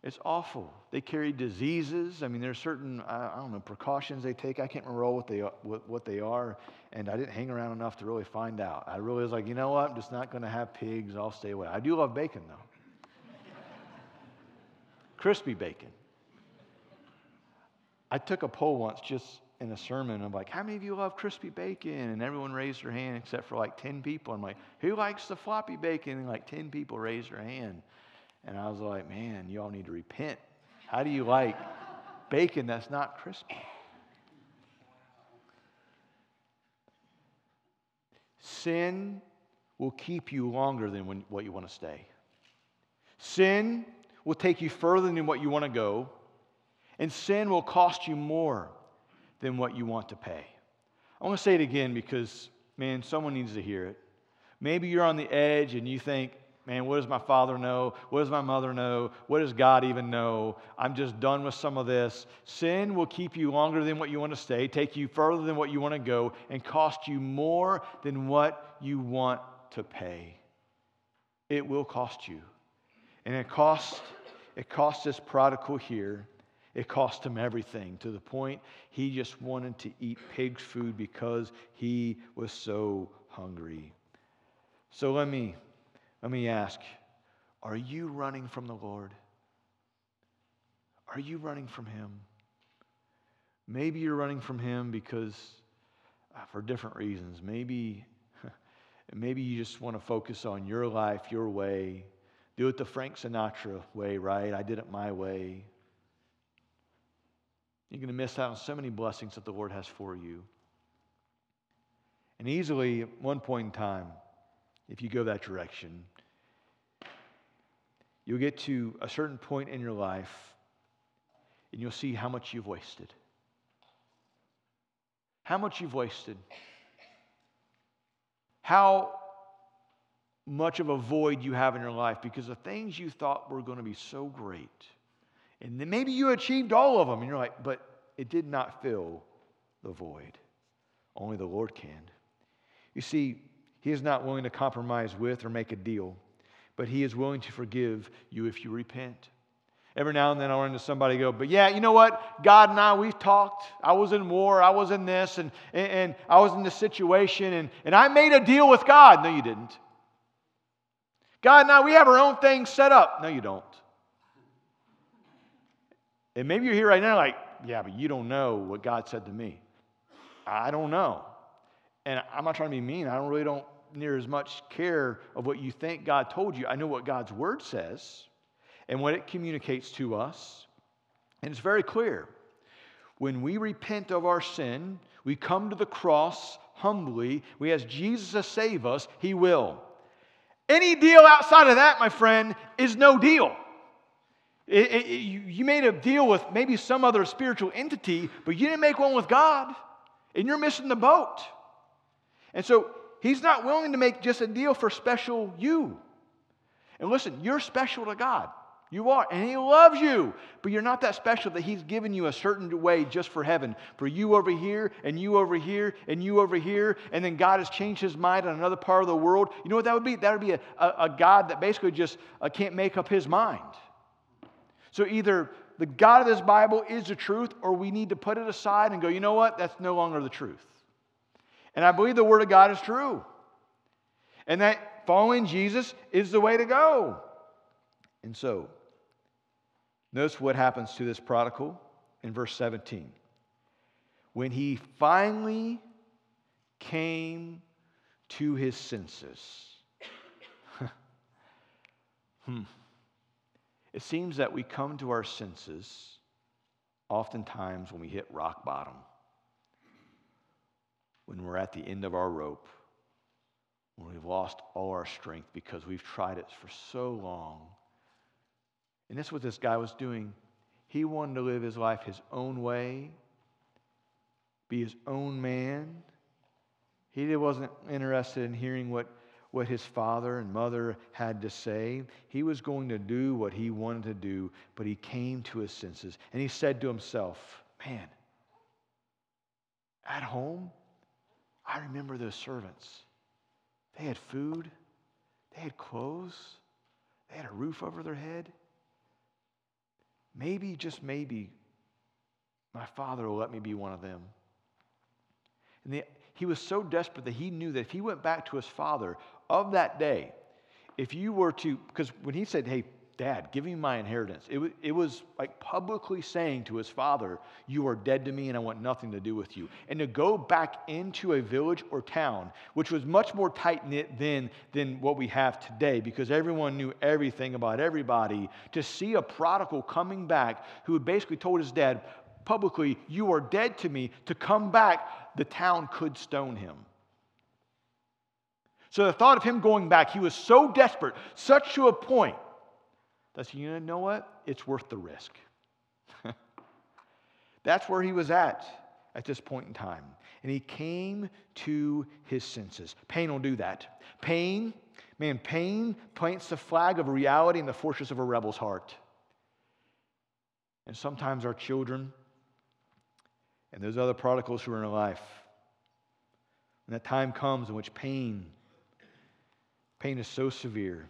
[0.03, 0.71] It's awful.
[0.91, 2.21] They carry diseases.
[2.21, 4.59] I mean, there's certain, I don't know, precautions they take.
[4.59, 6.57] I can't remember what they, what, what they are,
[6.93, 8.83] and I didn't hang around enough to really find out.
[8.87, 9.89] I really was like, you know what?
[9.89, 11.15] I'm just not going to have pigs.
[11.15, 11.67] I'll stay away.
[11.67, 13.07] I do love bacon, though.
[15.17, 15.89] Crispy bacon.
[18.09, 19.25] I took a poll once just
[19.59, 21.91] in a sermon of like, how many of you love crispy bacon?
[21.91, 24.33] And everyone raised their hand except for like 10 people.
[24.33, 26.19] I'm like, who likes the floppy bacon?
[26.19, 27.81] And like 10 people raised their hand.
[28.47, 30.39] And I was like, man, you all need to repent.
[30.87, 31.57] How do you like
[32.29, 33.57] bacon that's not crispy?
[38.39, 39.21] Sin
[39.77, 42.07] will keep you longer than when, what you want to stay.
[43.17, 43.85] Sin
[44.23, 46.09] will take you further than what you want to go.
[46.99, 48.69] And sin will cost you more
[49.41, 50.45] than what you want to pay.
[51.19, 53.97] I want to say it again because, man, someone needs to hear it.
[54.61, 56.31] Maybe you're on the edge and you think,
[56.67, 57.95] man, what does my father know?
[58.09, 59.11] What does my mother know?
[59.25, 60.57] What does God even know?
[60.77, 62.27] I'm just done with some of this.
[62.43, 65.55] Sin will keep you longer than what you want to stay, take you further than
[65.55, 70.37] what you want to go, and cost you more than what you want to pay.
[71.49, 72.41] It will cost you.
[73.25, 74.01] And it cost,
[74.55, 76.27] it cost this prodigal here
[76.77, 81.51] it cost him everything to the point he just wanted to eat pig's food because
[81.73, 83.91] he was so hungry.
[84.91, 85.55] So let me,
[86.21, 86.79] let me ask
[87.63, 89.11] are you running from the Lord?
[91.13, 92.21] Are you running from him?
[93.67, 95.35] Maybe you're running from him because
[96.35, 97.41] uh, for different reasons.
[97.41, 98.05] Maybe
[99.13, 102.05] maybe you just want to focus on your life, your way.
[102.57, 104.53] Do it the Frank Sinatra way, right?
[104.53, 105.65] I did it my way.
[107.89, 110.43] You're going to miss out on so many blessings that the Lord has for you.
[112.39, 114.07] And easily, at one point in time,
[114.89, 116.03] if you go that direction,
[118.25, 120.31] you'll get to a certain point in your life
[121.71, 123.13] and you'll see how much you've wasted.
[125.43, 126.37] How much you've wasted.
[128.61, 129.13] How
[130.45, 133.61] much of a void you have in your life because the things you thought were
[133.61, 134.85] going to be so great
[135.61, 137.81] and then maybe you achieved all of them, and you're like, but
[138.17, 139.23] it did not fill
[139.83, 140.37] the void.
[141.15, 142.01] Only the Lord can.
[142.93, 143.41] You see,
[143.81, 146.15] He is not willing to compromise with or make a deal,
[146.75, 149.29] but He is willing to forgive you if you repent.
[149.95, 152.43] Every now and then I'll run into somebody go, but yeah, you know what?
[152.43, 153.65] God and I, we've talked.
[153.83, 156.75] I was in war, I was in this, and, and, and I was in this
[156.75, 159.23] situation, and, and I made a deal with God.
[159.23, 159.75] No, you didn't.
[161.41, 163.19] God and I, we have our own thing set up.
[163.23, 163.63] No, you don't.
[166.35, 167.35] And maybe you're here right now like,
[167.65, 169.59] yeah, but you don't know what God said to me.
[170.45, 171.25] I don't know.
[172.07, 173.05] And I'm not trying to be mean.
[173.09, 176.65] I don't really don't near as much care of what you think God told you.
[176.65, 178.23] I know what God's word says
[178.87, 180.67] and what it communicates to us.
[181.41, 182.29] And it's very clear.
[183.17, 188.31] When we repent of our sin, we come to the cross humbly, we ask Jesus
[188.31, 189.83] to save us, He will.
[190.69, 193.53] Any deal outside of that, my friend, is no deal.
[194.65, 198.79] It, it, you made a deal with maybe some other spiritual entity, but you didn't
[198.79, 199.75] make one with God,
[200.35, 201.41] and you're missing the boat.
[202.57, 202.89] And so
[203.21, 205.97] He's not willing to make just a deal for special you.
[206.99, 208.49] And listen, you're special to God.
[208.89, 212.27] You are, and He loves you, but you're not that special that He's given you
[212.27, 213.75] a certain way just for heaven.
[213.97, 217.59] For you over here, and you over here, and you over here, and then God
[217.59, 219.49] has changed His mind on another part of the world.
[219.63, 220.15] You know what that would be?
[220.15, 223.27] That would be a, a, a God that basically just uh, can't make up His
[223.27, 223.59] mind.
[224.91, 228.37] So either the God of this Bible is the truth, or we need to put
[228.37, 229.57] it aside and go, you know what?
[229.57, 230.65] That's no longer the truth.
[231.77, 233.23] And I believe the Word of God is true.
[234.47, 237.21] And that following Jesus is the way to go.
[238.23, 238.67] And so,
[240.13, 241.79] Notice what happens to this prodigal
[242.23, 243.11] in verse 17.
[244.33, 245.79] When he finally
[246.79, 247.61] came
[248.29, 249.65] to his senses.
[252.45, 252.61] hmm.
[253.93, 256.17] It seems that we come to our senses
[257.09, 258.93] oftentimes when we hit rock bottom,
[261.27, 262.67] when we're at the end of our rope,
[263.95, 267.61] when we've lost all our strength because we've tried it for so long
[269.09, 270.33] and that's what this guy was doing.
[270.87, 273.11] He wanted to live his life his own way,
[274.69, 275.87] be his own man.
[277.11, 279.07] He wasn't interested in hearing what,
[279.51, 282.03] what his father and mother had to say.
[282.27, 285.71] He was going to do what he wanted to do, but he came to his
[285.71, 286.17] senses.
[286.31, 288.07] And he said to himself, Man,
[290.07, 290.69] at home,
[291.67, 293.03] I remember those servants.
[293.97, 294.69] They had food,
[295.55, 296.37] they had clothes,
[297.29, 298.51] they had a roof over their head
[300.37, 301.49] maybe, just maybe,
[302.73, 304.21] my father will let me be one of them.
[305.83, 306.03] And the,
[306.33, 309.17] he was so desperate that he knew that if he went back to his father
[309.49, 310.33] of that day,
[310.97, 312.83] if you were to, because when he said, hey,
[313.17, 314.45] Dad, give me my inheritance.
[314.47, 318.49] It, w- it was like publicly saying to his father, You are dead to me
[318.49, 319.69] and I want nothing to do with you.
[319.89, 324.19] And to go back into a village or town, which was much more tight knit
[324.19, 329.21] then than what we have today, because everyone knew everything about everybody, to see a
[329.21, 332.01] prodigal coming back who had basically told his dad
[332.45, 336.75] publicly, You are dead to me, to come back, the town could stone him.
[338.91, 342.35] So the thought of him going back, he was so desperate, such to a point
[343.37, 344.41] that's, you know what?
[344.47, 345.37] It's worth the risk.
[347.63, 348.65] That's where he was at
[349.13, 350.03] at this point in time.
[350.41, 352.95] And he came to his senses.
[353.07, 354.01] Pain will do that.
[354.21, 354.73] Pain,
[355.19, 358.95] man, pain plants the flag of reality in the fortress of a rebel's heart.
[360.87, 362.11] And sometimes our children
[363.71, 365.21] and those other prodigals who are in our life,
[366.87, 368.47] when that time comes in which pain,
[369.99, 371.07] pain is so severe,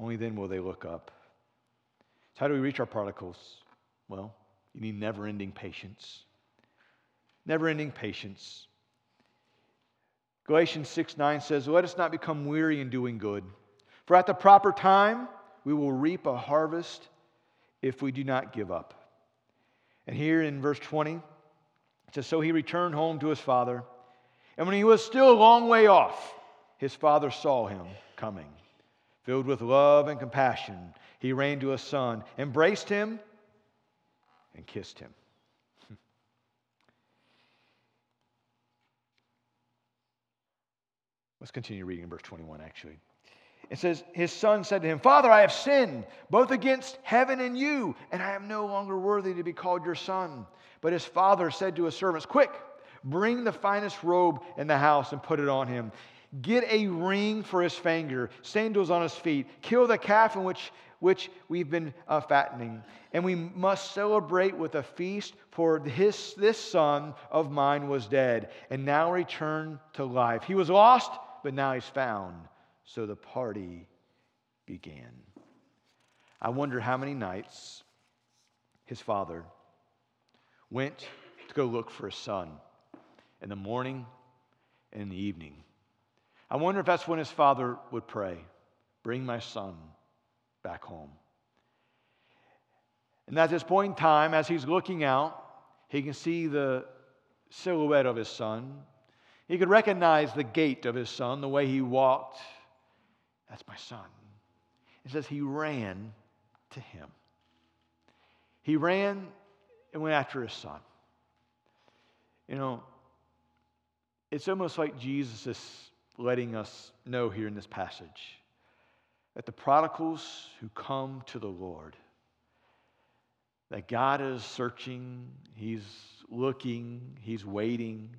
[0.00, 1.10] only then will they look up.
[2.34, 3.36] So, how do we reach our prodigals?
[4.08, 4.34] Well,
[4.74, 6.24] you need never ending patience.
[7.44, 8.66] Never ending patience.
[10.46, 13.44] Galatians 6 9 says, Let us not become weary in doing good,
[14.06, 15.28] for at the proper time
[15.64, 17.08] we will reap a harvest
[17.82, 18.94] if we do not give up.
[20.06, 23.84] And here in verse 20, it says, So he returned home to his father,
[24.56, 26.34] and when he was still a long way off,
[26.78, 28.46] his father saw him coming
[29.22, 33.20] Filled with love and compassion, he ran to his son, embraced him,
[34.56, 35.12] and kissed him.
[41.40, 42.98] Let's continue reading in verse 21, actually.
[43.68, 47.58] It says, His son said to him, Father, I have sinned both against heaven and
[47.58, 50.46] you, and I am no longer worthy to be called your son.
[50.80, 52.50] But his father said to his servants, Quick,
[53.04, 55.92] bring the finest robe in the house and put it on him
[56.42, 59.46] Get a ring for his finger, sandals on his feet.
[59.62, 60.70] Kill the calf in which,
[61.00, 62.84] which we've been uh, fattening.
[63.12, 68.50] And we must celebrate with a feast, for his, this son of mine was dead
[68.70, 70.44] and now returned to life.
[70.44, 71.10] He was lost,
[71.42, 72.36] but now he's found.
[72.84, 73.88] So the party
[74.66, 75.10] began.
[76.40, 77.82] I wonder how many nights
[78.84, 79.44] his father
[80.70, 81.08] went
[81.48, 82.52] to go look for his son
[83.42, 84.06] in the morning
[84.92, 85.54] and in the evening.
[86.50, 88.38] I wonder if that's when his father would pray,
[89.02, 89.76] Bring my son
[90.62, 91.10] back home.
[93.28, 95.42] And at this point in time, as he's looking out,
[95.88, 96.84] he can see the
[97.50, 98.82] silhouette of his son.
[99.48, 102.40] He could recognize the gait of his son, the way he walked.
[103.48, 104.04] That's my son.
[105.04, 106.12] It says he ran
[106.70, 107.08] to him.
[108.62, 109.26] He ran
[109.92, 110.78] and went after his son.
[112.48, 112.82] You know,
[114.30, 115.89] it's almost like Jesus is
[116.20, 118.40] letting us know here in this passage
[119.34, 121.96] that the prodigals who come to the Lord,
[123.70, 125.84] that God is searching, He's
[126.28, 128.10] looking, He's waiting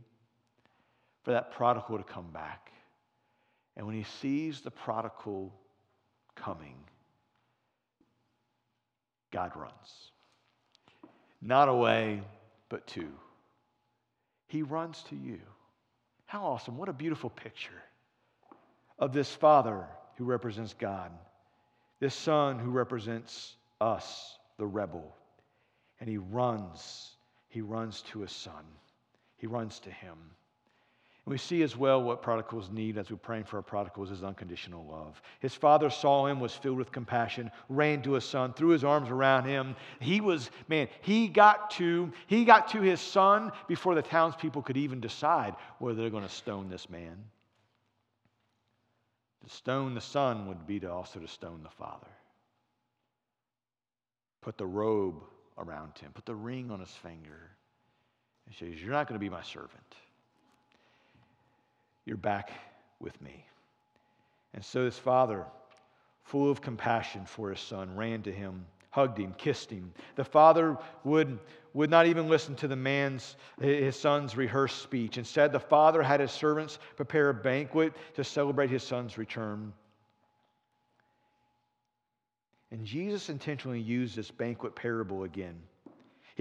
[1.24, 2.72] for that prodigal to come back.
[3.76, 5.54] And when He sees the prodigal
[6.36, 6.76] coming,
[9.32, 10.12] God runs.
[11.42, 12.22] Not away,
[12.70, 13.08] but to.
[14.48, 15.40] He runs to you.
[16.26, 16.78] How awesome.
[16.78, 17.82] What a beautiful picture
[19.02, 19.86] of this Father
[20.16, 21.12] who represents God,
[22.00, 25.16] this Son who represents us, the rebel.
[26.00, 27.10] And he runs.
[27.50, 28.64] He runs to his Son,
[29.38, 30.18] he runs to him.
[31.26, 34.24] And we see as well what prodigals need as we're praying for our prodigals is
[34.24, 35.22] unconditional love.
[35.40, 39.10] His father saw him, was filled with compassion, ran to his son, threw his arms
[39.10, 39.76] around him.
[40.00, 44.78] He was, man, he got to, he got to his son before the townspeople could
[44.78, 47.18] even decide whether they're going to stone this man.
[49.44, 52.08] To stone the son would be to also to stone the father.
[54.42, 55.22] Put the robe
[55.58, 57.52] around him, put the ring on his finger,
[58.46, 59.96] and says, You're not going to be my servant.
[62.06, 62.52] You're back
[63.00, 63.46] with me.
[64.54, 65.46] And so this father,
[66.24, 69.94] full of compassion for his son, ran to him, hugged him, kissed him.
[70.16, 71.40] The father would,
[71.74, 75.18] would not even listen to the man's, his son's rehearsed speech.
[75.18, 79.74] Instead, the father had his servants prepare a banquet to celebrate his son's return.
[82.72, 85.62] And Jesus intentionally used this banquet parable again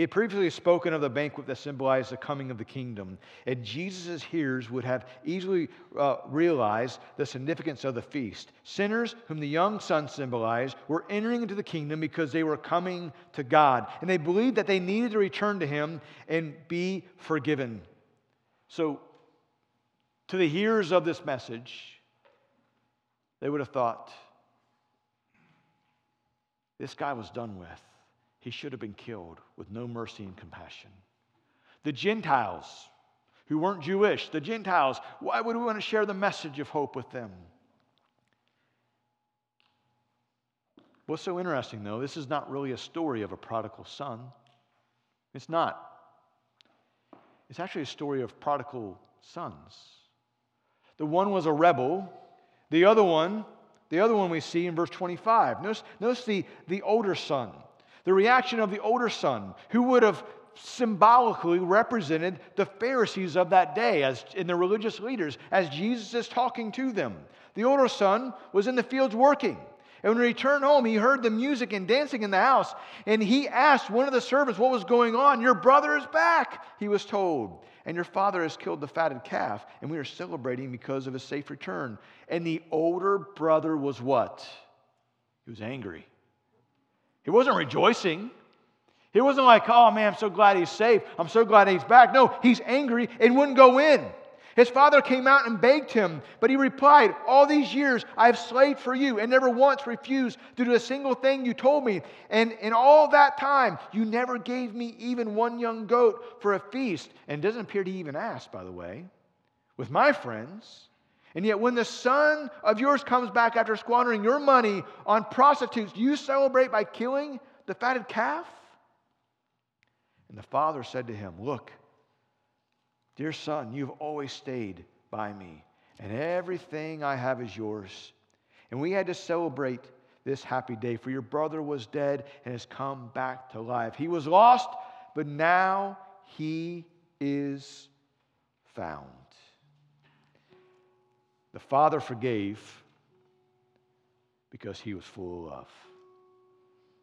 [0.00, 3.62] he had previously spoken of the banquet that symbolized the coming of the kingdom, and
[3.62, 8.50] Jesus' hearers would have easily uh, realized the significance of the feast.
[8.64, 13.12] Sinners, whom the young son symbolized, were entering into the kingdom because they were coming
[13.34, 17.82] to God, and they believed that they needed to return to Him and be forgiven.
[18.68, 19.02] So,
[20.28, 22.00] to the hearers of this message,
[23.42, 24.10] they would have thought,
[26.78, 27.82] this guy was done with
[28.40, 30.90] he should have been killed with no mercy and compassion.
[31.84, 32.66] The Gentiles,
[33.46, 36.96] who weren't Jewish, the Gentiles, why would we want to share the message of hope
[36.96, 37.30] with them?
[41.06, 44.20] What's so interesting, though, this is not really a story of a prodigal son.
[45.34, 45.90] It's not.
[47.48, 49.76] It's actually a story of prodigal sons.
[50.98, 52.12] The one was a rebel,
[52.70, 53.44] the other one,
[53.88, 55.62] the other one we see in verse 25.
[55.62, 57.50] Notice, notice the, the older son.
[58.04, 60.24] The reaction of the older son, who would have
[60.54, 66.28] symbolically represented the Pharisees of that day as in the religious leaders as Jesus is
[66.28, 67.16] talking to them.
[67.54, 69.58] The older son was in the fields working.
[70.02, 72.74] And when he returned home, he heard the music and dancing in the house.
[73.06, 75.42] And he asked one of the servants what was going on.
[75.42, 77.64] Your brother is back, he was told.
[77.84, 79.66] And your father has killed the fatted calf.
[79.82, 81.98] And we are celebrating because of his safe return.
[82.28, 84.46] And the older brother was what?
[85.44, 86.06] He was angry.
[87.30, 88.32] He wasn't rejoicing.
[89.12, 91.02] He wasn't like, oh man, I'm so glad he's safe.
[91.16, 92.12] I'm so glad he's back.
[92.12, 94.04] No, he's angry and wouldn't go in.
[94.56, 98.36] His father came out and begged him, but he replied, All these years I have
[98.36, 102.02] slaved for you and never once refused to do a single thing you told me.
[102.30, 106.58] And in all that time, you never gave me even one young goat for a
[106.58, 107.10] feast.
[107.28, 109.04] And it doesn't appear to even ask, by the way.
[109.76, 110.88] With my friends,
[111.34, 115.92] and yet, when the son of yours comes back after squandering your money on prostitutes,
[115.94, 118.46] you celebrate by killing the fatted calf?
[120.28, 121.70] And the father said to him, Look,
[123.14, 125.64] dear son, you've always stayed by me,
[126.00, 128.12] and everything I have is yours.
[128.72, 129.84] And we had to celebrate
[130.24, 133.94] this happy day, for your brother was dead and has come back to life.
[133.94, 134.68] He was lost,
[135.14, 136.84] but now he
[137.20, 137.88] is
[138.74, 139.06] found.
[141.52, 142.60] The father forgave
[144.50, 145.68] because he was full of love.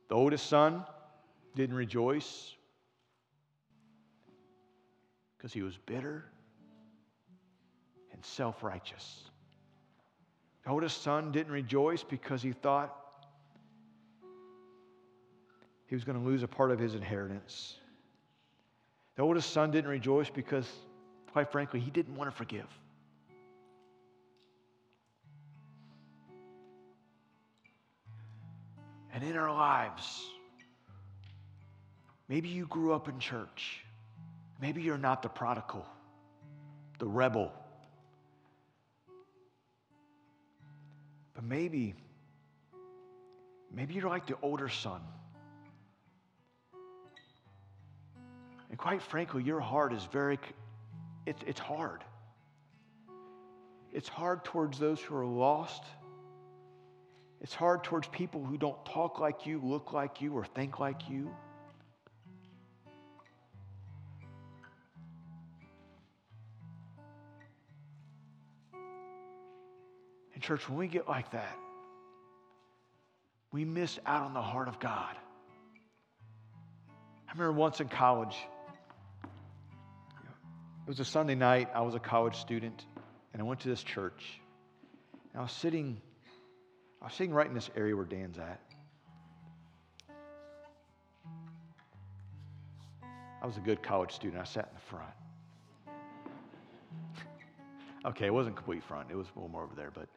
[0.10, 0.86] The oldest son
[1.56, 2.56] didn't rejoice
[5.38, 6.26] because he was bitter
[8.14, 9.24] and self righteous.
[10.64, 12.94] The oldest son didn't rejoice because he thought
[15.88, 17.76] he was going to lose a part of his inheritance.
[19.16, 20.70] The oldest son didn't rejoice because,
[21.32, 22.68] quite frankly, he didn't want to forgive.
[29.18, 30.24] And in our lives,
[32.30, 33.84] maybe you grew up in church.
[34.62, 35.88] Maybe you're not the prodigal,
[37.00, 37.52] the rebel.
[41.34, 41.96] But maybe,
[43.74, 45.02] maybe you're like the older son.
[48.70, 50.38] And quite frankly, your heart is very,
[51.26, 52.04] it's, it's hard.
[53.92, 55.84] It's hard towards those who are lost.
[57.42, 61.10] It's hard towards people who don't talk like you, look like you, or think like
[61.10, 61.30] you.
[70.34, 71.58] And, church, when we get like that,
[73.52, 75.16] we miss out on the heart of God.
[77.28, 78.36] I remember once in college,
[79.24, 81.70] it was a Sunday night.
[81.74, 82.86] I was a college student,
[83.34, 84.40] and I went to this church.
[85.34, 86.02] And I was sitting,
[87.02, 88.60] I was sitting right in this area where Dan's at.
[93.42, 94.42] I was a good college student.
[94.42, 95.14] I sat in the front.
[98.06, 99.10] okay, it wasn't complete front.
[99.12, 100.08] It was a little more over there, but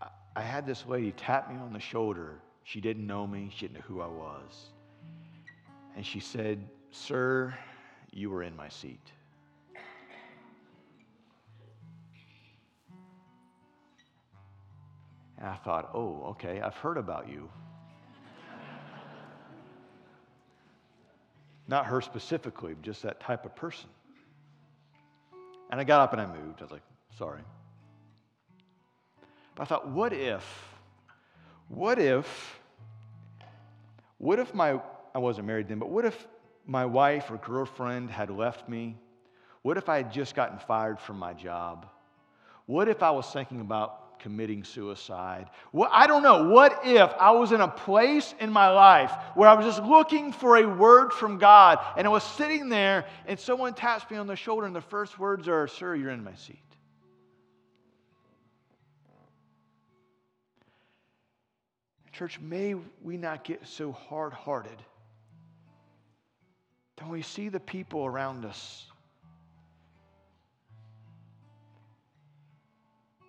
[0.00, 2.38] I, I had this lady tap me on the shoulder.
[2.64, 3.50] She didn't know me.
[3.54, 4.70] She didn't know who I was.
[5.96, 7.54] And she said, Sir,
[8.10, 9.12] you were in my seat.
[15.40, 17.48] And I thought, oh, okay, I've heard about you.
[21.66, 23.88] Not her specifically, just that type of person.
[25.70, 26.60] And I got up and I moved.
[26.60, 26.82] I was like,
[27.16, 27.40] sorry.
[29.54, 30.44] But I thought, what if,
[31.68, 32.60] what if,
[34.18, 34.80] what if my,
[35.14, 36.26] I wasn't married then, but what if
[36.66, 38.96] my wife or girlfriend had left me?
[39.62, 41.86] What if I had just gotten fired from my job?
[42.66, 45.48] What if I was thinking about committing suicide?
[45.90, 46.48] I don't know.
[46.48, 50.32] What if I was in a place in my life where I was just looking
[50.32, 54.26] for a word from God and I was sitting there and someone taps me on
[54.26, 56.58] the shoulder and the first words are, Sir, you're in my seat?
[62.12, 64.76] Church, may we not get so hard hearted
[67.00, 68.86] don't we see the people around us?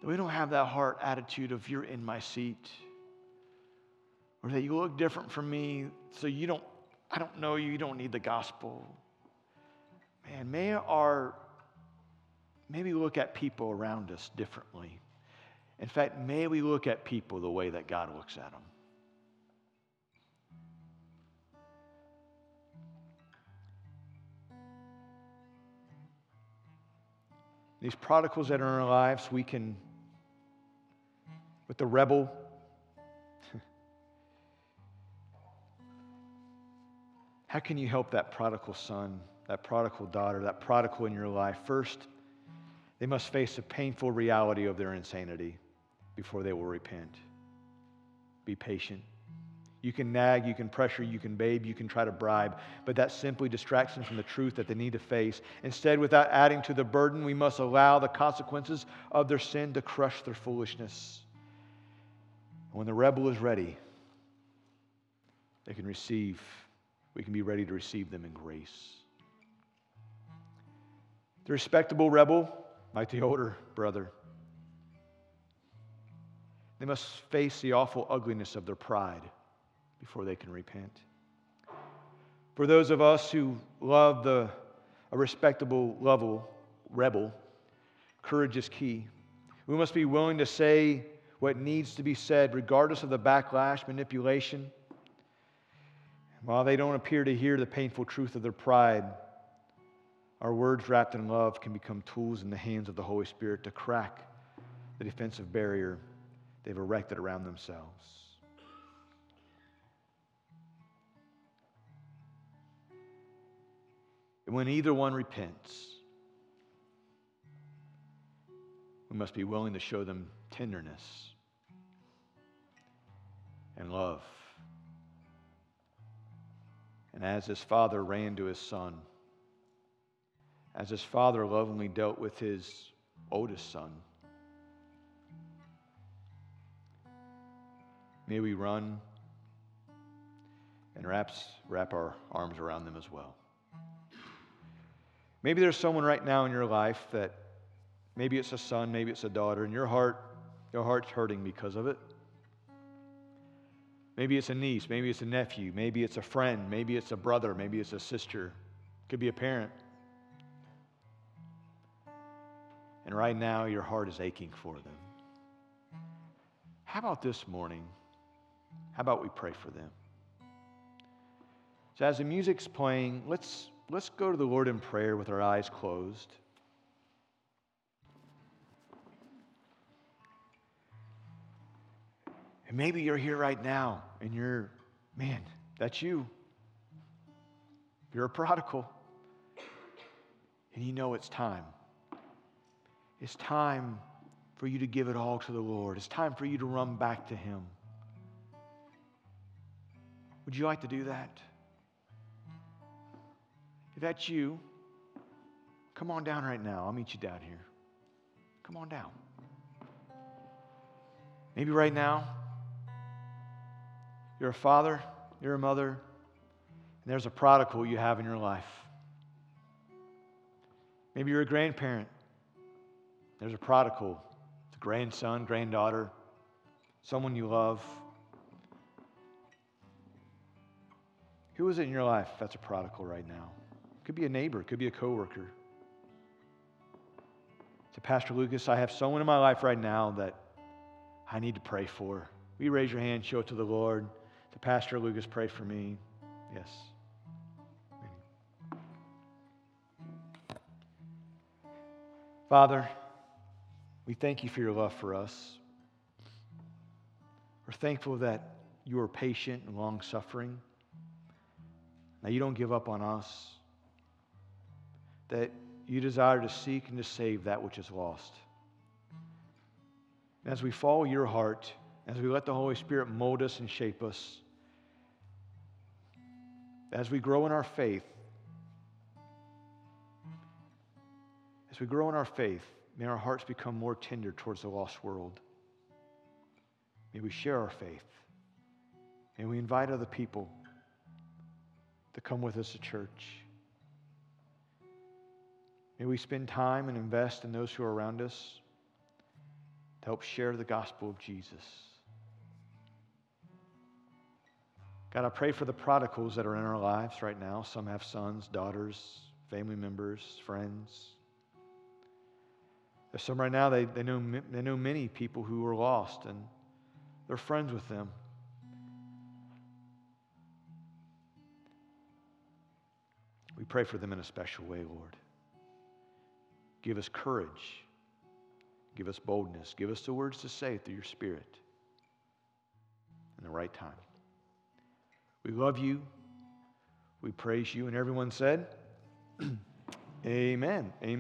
[0.02, 2.70] That we don't have that heart attitude of you're in my seat.
[4.44, 6.64] Or that you look different from me, so you don't,
[7.12, 8.84] I don't know you, you don't need the gospel.
[10.28, 11.36] Man, may our,
[12.70, 15.00] maybe look at people around us differently.
[15.80, 18.62] In fact, may we look at people the way that God looks at them.
[27.82, 29.76] These prodigals that are in our lives, we can,
[31.72, 32.30] with the rebel,
[37.48, 41.60] how can you help that prodigal son, that prodigal daughter, that prodigal in your life?
[41.64, 42.08] First,
[43.00, 45.58] they must face the painful reality of their insanity
[46.18, 47.16] before they will repent.
[48.44, 49.00] Be patient.
[49.82, 52.98] You can nag, you can pressure, you can babe, you can try to bribe, but
[52.98, 55.40] that simply distracts them from the truth that they need to face.
[55.64, 59.82] Instead, without adding to the burden, we must allow the consequences of their sin to
[59.82, 61.21] crush their foolishness.
[62.72, 63.78] When the rebel is ready,
[65.66, 66.42] they can receive,
[67.14, 68.94] we can be ready to receive them in grace.
[71.46, 72.50] The respectable rebel,
[72.94, 74.12] like the older brother,
[76.80, 79.22] they must face the awful ugliness of their pride
[80.00, 81.02] before they can repent.
[82.56, 84.50] For those of us who love the,
[85.12, 86.50] a respectable level,
[86.90, 87.34] rebel,
[88.22, 89.08] courage is key.
[89.68, 91.06] We must be willing to say
[91.42, 94.70] what needs to be said, regardless of the backlash, manipulation.
[96.46, 99.04] While they don't appear to hear the painful truth of their pride,
[100.40, 103.64] our words wrapped in love can become tools in the hands of the Holy Spirit
[103.64, 104.20] to crack
[105.00, 105.98] the defensive barrier
[106.64, 108.06] they've erected around themselves.
[114.46, 115.88] And when either one repents,
[119.10, 121.31] we must be willing to show them tenderness
[123.78, 124.22] and love.
[127.14, 128.96] And as his father ran to his son,
[130.76, 132.92] as his father lovingly dealt with his
[133.32, 133.92] oldest son,
[138.28, 139.00] may we run
[140.96, 143.36] and wraps, wrap our arms around them as well.
[145.44, 147.34] Maybe there's someone right now in your life that
[148.16, 150.24] maybe it's a son, maybe it's a daughter, and your heart,
[150.72, 151.98] your heart's hurting because of it.
[154.18, 157.18] Maybe it's a niece, maybe it's a nephew, maybe it's a friend, maybe it's a
[157.18, 158.52] brother, maybe it's a sister,
[159.10, 159.72] could be a parent.
[163.06, 166.02] And right now, your heart is aching for them.
[166.84, 167.84] How about this morning?
[168.94, 169.90] How about we pray for them?
[171.98, 175.42] So, as the music's playing, let's, let's go to the Lord in prayer with our
[175.42, 176.34] eyes closed.
[182.72, 184.72] And maybe you're here right now and you're,
[185.18, 185.42] man,
[185.78, 186.26] that's you.
[188.14, 188.90] You're a prodigal.
[190.74, 191.66] And you know it's time.
[193.20, 194.00] It's time
[194.56, 195.98] for you to give it all to the Lord.
[195.98, 197.64] It's time for you to run back to Him.
[200.46, 201.42] Would you like to do that?
[203.98, 204.58] If that's you,
[205.94, 206.86] come on down right now.
[206.86, 207.66] I'll meet you down here.
[208.64, 209.12] Come on down.
[211.54, 212.38] Maybe right now,
[214.42, 215.00] you're a father,
[215.40, 215.98] you're a mother, and
[217.06, 218.66] there's a prodigal you have in your life.
[221.14, 222.08] Maybe you're a grandparent.
[223.40, 224.20] There's a prodigal,
[224.68, 226.10] it's a grandson, granddaughter,
[227.04, 227.84] someone you love.
[231.54, 233.52] Who is it in your life that's a prodigal right now?
[234.02, 235.52] It could be a neighbor, it could be a coworker.
[237.94, 240.34] To Pastor Lucas, I have someone in my life right now that
[241.32, 242.28] I need to pray for.
[242.58, 244.08] Will you raise your hand, show it to the Lord?
[244.54, 245.98] To Pastor Lucas, pray for me.
[246.54, 246.70] Yes.
[252.50, 252.88] Father,
[254.06, 255.58] we thank you for your love for us.
[257.66, 260.60] We're thankful that you are patient and long suffering.
[262.22, 263.48] Now, you don't give up on us,
[265.30, 265.52] that
[265.88, 268.34] you desire to seek and to save that which is lost.
[270.44, 271.72] And as we follow your heart,
[272.12, 274.40] as we let the Holy Spirit mold us and shape us,
[276.92, 278.04] as we grow in our faith,
[281.72, 282.64] as we grow in our faith,
[282.98, 285.40] may our hearts become more tender towards the lost world.
[287.14, 288.04] May we share our faith.
[289.38, 290.50] May we invite other people
[292.14, 293.38] to come with us to church.
[295.98, 298.60] May we spend time and invest in those who are around us
[300.02, 301.91] to help share the gospel of Jesus.
[305.14, 307.64] God, I pray for the prodigals that are in our lives right now.
[307.64, 311.16] Some have sons, daughters, family members, friends.
[313.12, 316.42] There's some right now, they, they, know, they know many people who are lost and
[317.28, 318.10] they're friends with them.
[323.58, 325.18] We pray for them in a special way, Lord.
[326.82, 327.84] Give us courage.
[328.96, 329.76] Give us boldness.
[329.78, 331.60] Give us the words to say through your Spirit
[333.38, 333.92] in the right time.
[335.46, 336.02] We love you.
[337.22, 337.88] We praise you.
[337.88, 338.68] And everyone said,
[339.42, 339.58] Amen.
[340.26, 340.94] Amen.